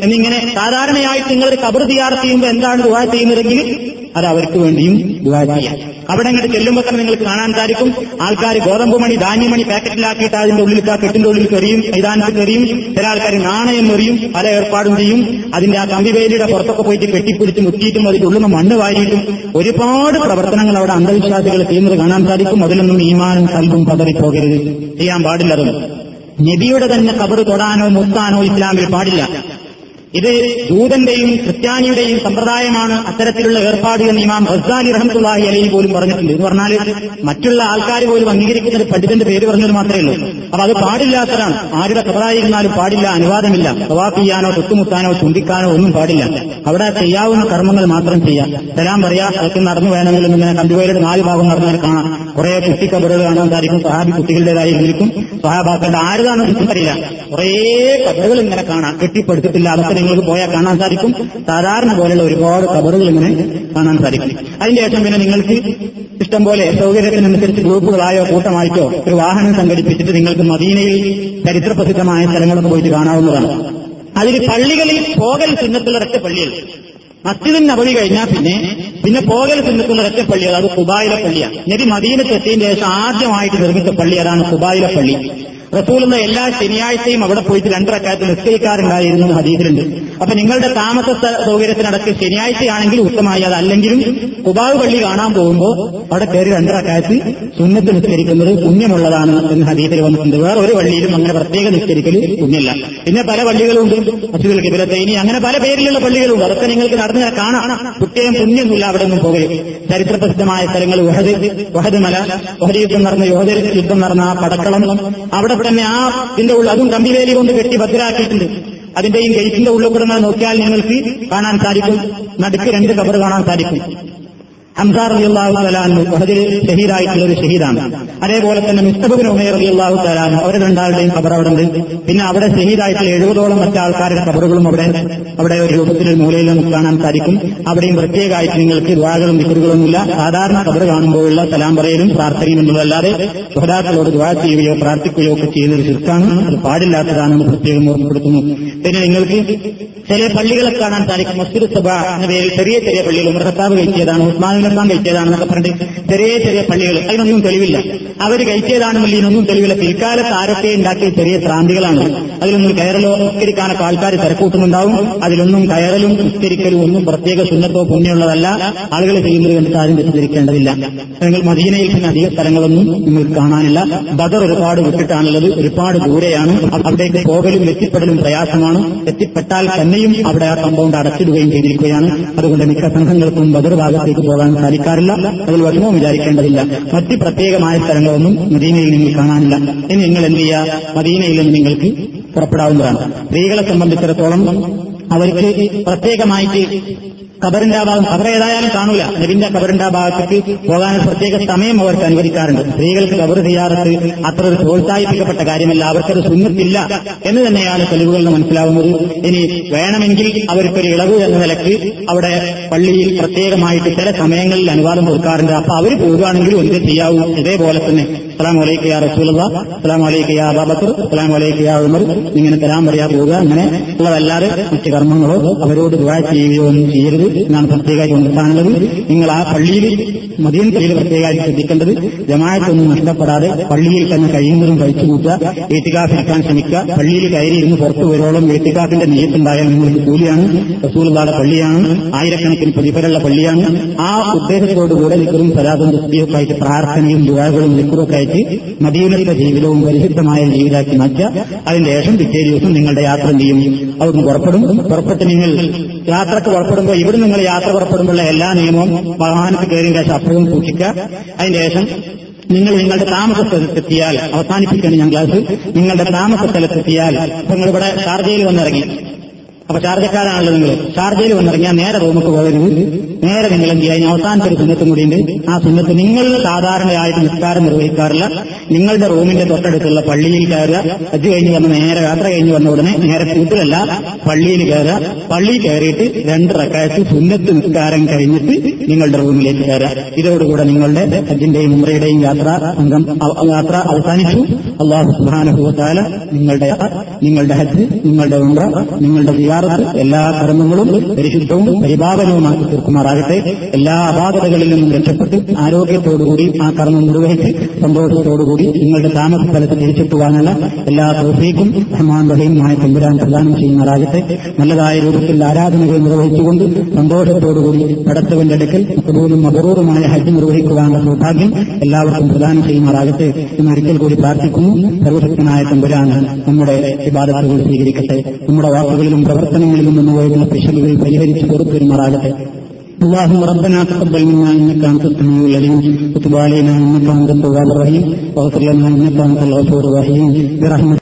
[0.06, 3.62] എന്നിങ്ങനെ സാധാരണയായിട്ട് നിങ്ങൾ ഒരു കബർ സിയാറത്ത് ചെയ്യുമ്പോൾ എന്താണ് ദുആ ചെയ്യുന്നതെങ്കിൽ
[4.17, 4.97] അത് അവർക്ക് വേണ്ടിയും
[5.56, 5.75] ചെയ്യാം.
[6.10, 7.89] അവിടെ അങ്ങോട്ട് ചെല്ലുമ്പോൾ തന്നെ നിങ്ങൾക്ക് കാണാൻ സാധിക്കും.
[8.21, 12.63] ആൾക്കാർ ഗോതമ്പ് മണി ധാന്യമണി പാക്കറ്റിലാക്കിയിട്ട് അതിന്റെ ഉള്ളിൽ ആ കെട്ടിന്റെ ഉള്ളിൽ കെറിയും മൈതാനത്ത് കെറിയും
[12.95, 15.51] ചില ആൾക്കാർ നാണയം എറിയും പല ഏർപ്പാടും ചെയ്യും.
[15.56, 19.21] അതിന്റെ ആ കമ്പിവേലിയുടെ പുറത്തൊക്കെ പോയിട്ട് കെട്ടിപ്പിടിച്ച് മുറ്റിയിട്ടും അതിന്റെ ഉള്ളിൽ നിന്ന് മണ്ണ് വാരിയിട്ടും
[19.56, 22.63] ഒരുപാട് പ്രവർത്തനങ്ങൾ അവിടെ അന്ധവിശ്വാസികൾ ചെയ്യുന്നത് കാണാൻ സാധിക്കും.
[22.63, 24.58] അതിലൊന്നും ഈമാനും കൽബും പതറിപ്പോകരുത്.
[24.97, 25.69] ചെയ്യാൻ പാടില്ലതും
[26.41, 29.30] നബിയുടെ തന്നെ കബറ് തൊടാനോ മുത്താനോ ഇസ്ലാമിൽ പാടില്ല.
[30.13, 36.34] ഇത് ജൂതന്റെയും ക്രിസ്ത്യാനിയുടെയും സമ്പ്രദായമാണ് അത്തരത്തിലുള്ള ഏർപ്പാട് എന്ന് ഇമാം റസാലി റഹമത്തുള്ളാഹി അലൈഹി പോലും പറഞ്ഞിട്ടുണ്ട്.
[36.34, 36.93] എന്ന് പറഞ്ഞാൽ
[37.24, 40.30] മറ്റുള്ള ആൾക്കാർ പോലും അംഗീകരിക്കുന്ന ഒരു പണ്ഡിതന്റെ പേര് പറഞ്ഞത് മാത്രമേ ഉള്ളൂ.
[40.30, 41.76] അപ്പൊ അത് പാടില്ലാത്തതാണ്.
[41.76, 43.88] ആരുടെ കഥറായിരുന്നാലും പാടില്ല അനുവാദമില്ല.
[43.89, 46.43] തവാഫ് ചെയ്യാനോ തൊട്ടുമുത്താനോ ചുണ്ടിക്കാനോ ഒന്നും പാടില്ല.
[46.68, 48.51] അവിടെ ചെയ്യാവുന്ന കർമ്മങ്ങൾ മാത്രം ചെയ്യാം.
[48.51, 52.34] സലാം പറയാ അതൊക്കെ നടന്നു വേണമെങ്കിലും ഇങ്ങനെ കണ്ടുപോയുടെ നാല് ഭാഗം നടന്നാൽ കാണാം.
[52.38, 53.84] കുറെ കുട്ടിക്കബറുകൾ കാണാൻ സാധിക്കും.
[53.84, 55.12] സഹാബി കുട്ടികളുടേതായിരിക്കും
[55.43, 56.95] സഹാബാക്കളുടെ ആരുതാണെന്ന് അറിയില്ല.
[57.32, 57.47] കുറെ
[58.10, 58.99] കബറുകൾ ഇങ്ങനെ കാണാം.
[59.03, 59.70] കെട്ടിപ്പടുത്തിട്ടില്ല.
[59.70, 61.12] അതൊക്കെ നിങ്ങൾക്ക് പോയാൽ കാണാൻ സാധിക്കും.
[61.50, 63.32] സാധാരണ പോലെയുള്ള ഒരുപാട് കബറുകൾ ഇങ്ങനെ
[63.76, 64.32] കാണാൻ സാധിക്കും.
[64.62, 65.56] അതിന്റെ ശേഷം പിന്നെ നിങ്ങൾക്ക്
[66.24, 70.95] ഇഷ്ടം പോലെ സൗകര്യത്തിനനുസരിച്ച് ഗ്രൂപ്പുകളായോ കൂട്ടമായിട്ടോ ഒരു വാഹനം സംഘടിപ്പിച്ചിട്ട് നിങ്ങൾക്ക് മദീനയിൽ
[71.48, 73.50] ചരിത്രപ്രസിദ്ധമായ സ്ഥലങ്ങളൊക്കെ പോയിട്ട് കാണാവുന്നതാണ്.
[74.22, 76.52] അതിൽ പള്ളികളിൽ പോകൽ ചിഹ്നത്തിലുള്ള ഒറ്റ പള്ളികൾ
[77.26, 78.56] മസ്ജിദിൻ നബവി കഴിഞ്ഞാൽ പിന്നെ
[79.04, 84.16] പിന്നെ പോകൽ ചിഹ്നത്തിലുള്ള ഒറ്റ പള്ളി അത് കുബായിലെ പള്ളിയാണ് നബി മദീനത്ത് എത്തിയതിന് ശേഷം ആദ്യമായിട്ട് നിർമ്മിച്ച പള്ളി
[84.24, 84.43] അതാണ്
[84.98, 85.16] പള്ളി.
[85.76, 89.82] റസൂലുള്ള എല്ലാ ശനിയാഴ്ചയും അവിടെ പോയിട്ട് രണ്ടരക്കാലത്ത് നിസ്കരിക്കാറുണ്ടായിരുന്നു ഹദീസിലുണ്ട്.
[90.22, 91.05] അപ്പൊ നിങ്ങളുടെ താമസ
[91.45, 93.99] സൗകര്യത്തിനടക്ക് ശനിയാഴ്ചയാണെങ്കിൽ ഉത്തമമായി അല്ലെങ്കിലും
[94.47, 95.74] കുബാവ് പള്ളി കാണാൻ പോകുമ്പോൾ
[96.11, 97.18] അവിടെ കയറി രണ്ടരക്കാലത്ത്
[97.57, 100.36] സുന്നത്ത് നിസ്കരിക്കുന്നത് പുണ്യമുള്ളതാണ് എന്ന് ഹദീസിൽ വന്നിട്ടുണ്ട്.
[100.36, 102.76] വേറെ ഒരു പള്ളിയിലും അങ്ങനെ പ്രത്യേക നിസ്കരിക്കൽ പുണ്യല്ല.
[103.05, 103.95] പിന്നെ പല പള്ളികളുണ്ട്.
[104.38, 106.45] അസുഖൽ കിബിലത്തൈനി അങ്ങനെ പല പേരിലുള്ള പള്ളികളുണ്ട്.
[106.45, 107.95] അതൊക്കെ നിങ്ങൾക്ക് നടന്ന് കാണാം.
[108.01, 111.34] കുട്ടിയും പുണ്യമൊന്നുമില്ല അവിടെ നിന്നും ചരിത്ര ചരിത്രപ്രസിദ്ധമായ സ്ഥലങ്ങൾ വഹദ്
[111.76, 112.18] വഹദ് മല
[112.61, 114.84] വഹദ് യുദ്ധം നടന്ന യോഹദ യുദ്ധം നടന്ന ആ പടക്കളം
[115.34, 118.45] അവിടെ തന്നെ ആ ഇതിന്റെ ഉള്ളിൽ അതും കമ്പിവേലി കൊണ്ട് കെട്ടി ഭദ്രാക്കിയിട്ടുണ്ട്.
[118.97, 122.12] അതിന്റെയും ഗേറ്റിന്റെ ഉള്ളിൽ കൂടെ നോക്കിയാൽ നിങ്ങൾക്ക് കാണാൻ സാധിക്കും.
[122.39, 124.16] നടുക്ക് രണ്ട് കബർ കാണാൻ സാധിക്കും.
[124.80, 127.82] ഹംസാർ അലിയുള്ളാഹു തലാനു വഹദിൽ ഷഹീദായിട്ടുള്ള ഒരു ഷഹീദാണ്.
[128.23, 133.57] അതേപോലെ തന്നെ മിസ്തബിൻ ഉമേർ അലിയുള്ളാഹു തലാനു അവർ രണ്ടാളുടെയും ഖബർ അവിടെ ഉണ്ട് പിന്നെ അവിടെ ഷഹീദായിട്ടുള്ള എഴുപതോളം
[133.57, 134.86] മറ്റു ആൾക്കാരുടെ ഖബറുകളും അവിടെ
[135.39, 137.36] അവിടെ ഒരു രൂപത്തിൽ മൂലയിൽ നമുക്ക് കാണാൻ സാധിക്കും.
[137.67, 143.11] അവിടെയും പ്രത്യേകമായിട്ട് നിങ്ങൾക്ക് ദ്വാകളും വിക്കറുകളൊന്നുമില്ല സാധാരണ ഖബർ കാണുമ്പോഴുള്ള സലാം പറയലും പ്രാർത്ഥനയും എന്നുള്ളതല്ലാതെ
[143.55, 146.30] സുഹദാക്കളോട് ദ്വാ ചെയ്യുകയോ പ്രാർത്ഥിക്കുകയോ ഒക്കെ ചെയ്യുന്ന ഒരു ശിർക്കാണ്.
[146.47, 148.41] അത് പാടില്ലാത്തതാണെന്ന് പ്രത്യേകം ഓർമ്മപ്പെടുത്തുന്നു.
[148.84, 149.38] പിന്നെ നിങ്ങൾക്ക്
[150.09, 151.38] ചില പള്ളികളെ കാണാൻ സാധിക്കും.
[151.38, 156.38] മസ്ജിദ് സഭ എന്ന പേരിൽ ചെറിയ ചെറിയ പള്ളികളും ഉമർ ഖത്താബ് കഴിച്ചതാണ് ഉസ്മാൻ ഖത്താൻ കഴിച്ചതാണെന്നൊക്കെ പറഞ്ഞിട്ട് ചെറിയ
[156.38, 157.78] ചെറിയ പള്ളികൾ അതിനൊന്നും തെളിവില്ല.
[158.22, 159.74] അവർ കഴിച്ചതാണെന്നുള്ള ഇതിനൊന്നും തെളിവില്ല.
[159.74, 165.24] പിൽക്കാലത്ത് ആരൊക്കെ ഉണ്ടാക്കിയ ചെറിയ ഭ്രാന്തികളാണ് അതിലൊന്നും കയറലോ നിസ്കരിക്കാനൊക്കെ ആൾക്കാർ തിരക്കൂട്ടുന്നുണ്ടാവും.
[165.24, 168.74] അതിലൊന്നും കയറലും നിസ്കരിക്കലും ഒന്നും പ്രത്യേക സുന്നത്തോ പുണ്യമുള്ളതല്ല.
[168.93, 170.74] ആളുകൾ ചെയ്യുന്നത് കണ്ടിട്ട് ആരും തെറ്റിദ്ധരിക്കേണ്ടതില്ല.
[171.24, 173.84] നിങ്ങൾ മദീനയിൽ പിന്നെ അധിക സ്ഥലങ്ങളൊന്നും നിങ്ങൾക്ക് കാണാനില്ല.
[174.11, 175.59] ബദർ ഒരുപാട് വിട്ടിട്ടാണുള്ളത്.
[175.59, 176.74] ഒരുപാട് ദൂരെയാണ്.
[176.86, 179.07] അവിടേക്ക് പോകലും എത്തിപ്പെടലും പ്രയാസമാണ്.
[179.07, 182.38] എത്തിപ്പെട്ടാൽ തന്നെയും അവിടെ ആ കമ്പൗണ്ട് അടച്ചിടുകയും ചെയ്തിരിക്കുകയാണ്.
[182.38, 185.12] അതുകൊണ്ട് മിക്ക സംഘങ്ങൾക്കും ബദർ ഭാഗത്തേക്ക് പോകാൻ സാധിക്കാറില്ല.
[185.12, 186.66] അതിൽ വിഷമവും വിചാരിക്കേണ്ടതില്ല.
[186.93, 189.55] മറ്റ് പ്രത്യേകമായ സ്ഥലങ്ങളൊന്നും മദീനയിൽ നിങ്ങൾ കാണാനില്ല.
[189.93, 190.82] ഇനി നിങ്ങൾ എന്ത് ചെയ്യുക?
[190.95, 191.97] മദീനയിൽ നിന്ന് നിങ്ങൾക്ക്
[192.34, 193.28] പുറപ്പെടാവുന്നതാണ്.
[193.28, 196.64] സ്ത്രീകളെ സംബന്ധിച്ചിടത്തോളം അവർക്ക് പ്രത്യേകമായിട്ട്
[197.45, 199.03] കബറിന്റെ ആ ഭാഗം കബർ ഏതായാലും കാണൂല.
[199.20, 202.62] നബിന്റെ കബറിന്റെ ആ ഭാഗത്തേക്ക് പോകാൻ പ്രത്യേക സമയം അവർക്ക് അനുവദിക്കാറുണ്ട്.
[202.72, 205.84] സ്ത്രീകൾക്ക് കബർ ചെയ്യാറത്ത് അത്ര ഒരു പ്രോത്സാഹിപ്പിക്കപ്പെട്ട കാര്യമല്ല.
[205.84, 209.01] അവർക്കത് സുന്നത്തില്ല എന്ന് തന്നെയാണ് തെളിവുകളിൽ മനസ്സിലാവുന്നത്.
[209.14, 215.51] ഇനി വേണമെങ്കിൽ അവർക്കൊരു ഇളവ് എന്ന നിലയ്ക്ക് അവിടെ പള്ളിയിൽ പ്രത്യേകമായിട്ട് ചില സമയങ്ങളിൽ അനുവാദം കൊടുക്കാറുണ്ട്.
[215.51, 217.20] അപ്പൊ അവർ പോകുകയാണെങ്കിൽ എന്ത് ചെയ്യാവൂ?
[217.20, 219.65] ഇതേപോലെ തന്നെ അസ്ലാം വലൈക്ക് യാ റസൂലുള്ള.
[219.83, 222.01] സലാം വലൈക്ക് യാ അബാബക്കർ സലാം വലൈക്ക് യാ ഉമർ.
[222.38, 223.31] ഇങ്ങനെ തരാൻ പറയാ പോവുക.
[223.33, 230.17] അങ്ങനെ ഉള്ളതല്ലാതെ മറ്റ് കർമ്മങ്ങളോ അവരോട് ദുവാ ചെയ്യുകയോ ഒന്നും ചെയ്യരുത് എന്നാണ് പ്രത്യേകമായി കൊണ്ടുപോകാനുള്ളത് നിങ്ങൾ ആ പള്ളിയിൽ
[230.75, 231.91] കയ്യിൽ പ്രത്യേകമായി ശ്രദ്ധിക്കേണ്ടത്
[232.27, 236.95] ജമായത്തൊന്നും നഷ്ടപ്പെടാതെ പള്ളിയിൽ തന്നെ കഴിയുന്നതും കഴിച്ചു കൂട്ടുക ഏറ്റുകാഫിരിക്കാൻ ശ്രമിക്കുക.
[236.97, 240.47] പള്ളിയിൽ കയറിയിരുന്ന് പുറത്തു വരുവോളം വീട്ടുകാഫിന്റെ നീയത്തുണ്ടായാൽ നിങ്ങൾക്ക് കൂലിയാണ്.
[240.83, 242.11] റസൂലുള്ളാടെ പള്ളിയാണ്.
[242.15, 243.95] ആയിരക്കണക്കിന് പ്രതിഫലമുള്ള പള്ളിയാണ്.
[243.99, 251.45] ആ ഉദ്ദേശത്തോടുകൂടെ നിൽക്കും സലാദും തസ്ബീഹൊക്കെ പ്രാർത്ഥനയും ദുരാകളും നിക്കറൊക്കെ ആയിട്ട് മദീനത്തെ ജീവിതവും പരിശുദ്ധമായ ജീവിതാക്കി മാറ്റുക.
[251.67, 253.97] അതിന്റെ ശേഷം പിറ്റേ ദിവസം നിങ്ങളുടെ യാത്ര ചെയ്യും?
[254.01, 254.78] അവിടുന്ന് പുറപ്പെടും.
[254.78, 255.49] പുറപ്പെട്ട് നിങ്ങൾ
[256.09, 261.09] യാത്രയ്ക്ക് പുറപ്പെടുമ്പോൾ ഇവിടെ നിങ്ങൾ യാത്ര പുറപ്പെടുമ്പോഴുള്ള എല്ലാ നിയമവും വാഹനത്തിൽ കയറിയ ശേഷം അപ്പോഴും സൂക്ഷിക്കുക.
[261.39, 261.88] അതിന്റെ ശേഷം
[262.51, 268.84] നിങ്ങൾ നിങ്ങളുടെ താമസ സ്ഥലത്തെത്തിയാൽ അവസാനിപ്പിക്കണം ഞാൻ ക്ലാസ് നിങ്ങളുടെ താമസ സ്ഥലത്തെത്തിയാൽ നിങ്ങൾ ഇവിടെ ഷാർജയിൽ വന്നിറങ്ങി.
[269.70, 272.68] അപ്പൊ ചാർജക്കാരാണല്ലോ നിങ്ങൾ ചാർജയിൽ വന്നിറങ്ങിയാൽ നേരെ റൂമൊക്കെ പോകരുത്
[273.24, 278.26] നേരെ നിങ്ങൾ എന്ത് ചെയ്യാൻ അവസാനത്തെ ഒരു സുന്നത്തും കൂടിയുണ്ട് ആ സുന്നത്ത് നിങ്ങൾ സാധാരണയായിട്ട് നിസ്കാരം നിർവഹിക്കാറില്ല.
[278.72, 280.80] നിങ്ങളുടെ റൂമിന്റെ തൊട്ടടുത്തുള്ള പള്ളിയിൽ കയറുക.
[281.13, 283.76] ഹജ്ജ് കഴിഞ്ഞ് വന്ന് നേരെ യാത്ര കഴിഞ്ഞ് വന്ന ഉടനെ നേരെ വീട്ടിലല്ല
[284.28, 284.99] പള്ളിയിൽ കയറുക.
[285.32, 288.55] പള്ളി കയറിയിട്ട് രണ്ട് റക്കായത്ത് സുന്നത്ത് നിസ്കാരം കഴിഞ്ഞിട്ട്
[288.91, 290.05] നിങ്ങളുടെ റൂമിലേക്ക് കയറുക.
[290.18, 292.47] ഇതോടുകൂടെ നിങ്ങളുടെ ഹജ്ജിന്റെയും ഉമ്രയുടെയും യാത്ര
[292.84, 293.05] അംഗം
[293.53, 294.39] യാത്ര അവസാനിച്ചു.
[294.84, 295.99] അള്ളാഹു സുബാനുഭവത്താല
[296.34, 296.72] നിങ്ങളുടെ
[297.24, 298.63] നിങ്ങളുടെ ഹജ്ജ് നിങ്ങളുടെ ഉമ്ര
[299.01, 303.38] നിങ്ങളുടെ സിയാറത്ത് എല്ലാ കർമ്മങ്ങളും പരിശുദ്ധവും പരിപാലനവുമാക്കി തീർക്കുമാറാകട്ടെ.
[303.74, 307.51] എല്ലാ അപാകതകളിൽ നിന്നും രക്ഷപ്പെട്ട് ആരോഗ്യത്തോടുകൂടി ആ കർമ്മം നിർവഹിച്ച്
[307.82, 310.51] സന്തോഷത്തോടുകൂടി നിങ്ങളുടെ താമസ സ്ഥലത്ത് തിരിച്ചെത്തുവാനുള്ള
[310.88, 311.70] എല്ലാ തോഫീക്കും
[312.32, 314.22] റഹീമുമായ തമ്പുരാൻ പ്രദാനം ചെയ്യുമാറാകട്ടെ.
[314.60, 321.51] നല്ലതായ രൂപത്തിൽ ആരാധനകൾ നിർവഹിച്ചുകൊണ്ട് സന്തോഷത്തോടുകൂടി പടത്തവന്റെ അടുക്കൽ മക്കബൂലും മകറൂറുമായ ഹജ്ജ് നിർവഹിക്കുവാനുള്ള സൗഭാഗ്യം
[321.84, 323.30] എല്ലാവർക്കും പ്രദാനം ചെയ്യുമാറാകട്ടെ
[323.60, 324.76] എന്ന് ഒരിക്കൽ കൂടി പ്രാർത്ഥിക്കുന്നു.
[325.05, 326.08] സർവശക്തനായ തമ്പുരാൻ
[326.47, 328.18] നമ്മുടെ വിവാദത്തുകൾ സ്വീകരിക്കട്ടെ.
[328.49, 332.32] നമ്മുടെ വാക്കുകളിലും പ്രവർത്തനങ്ങളിലും നിന്ന് പോയിട്ടുള്ള പിശകുകൾ പരിഹരിച്ച് പുറത്തുവരുമാറാകട്ടെ
[333.01, 335.78] اللهم ربنا تقبل منا انك انت السميع العليم
[336.14, 338.05] وتب علينا انك انت التواب الرحيم
[338.36, 340.24] واغفر لنا انك انت الغفور الرحيم
[340.61, 341.01] برحمتك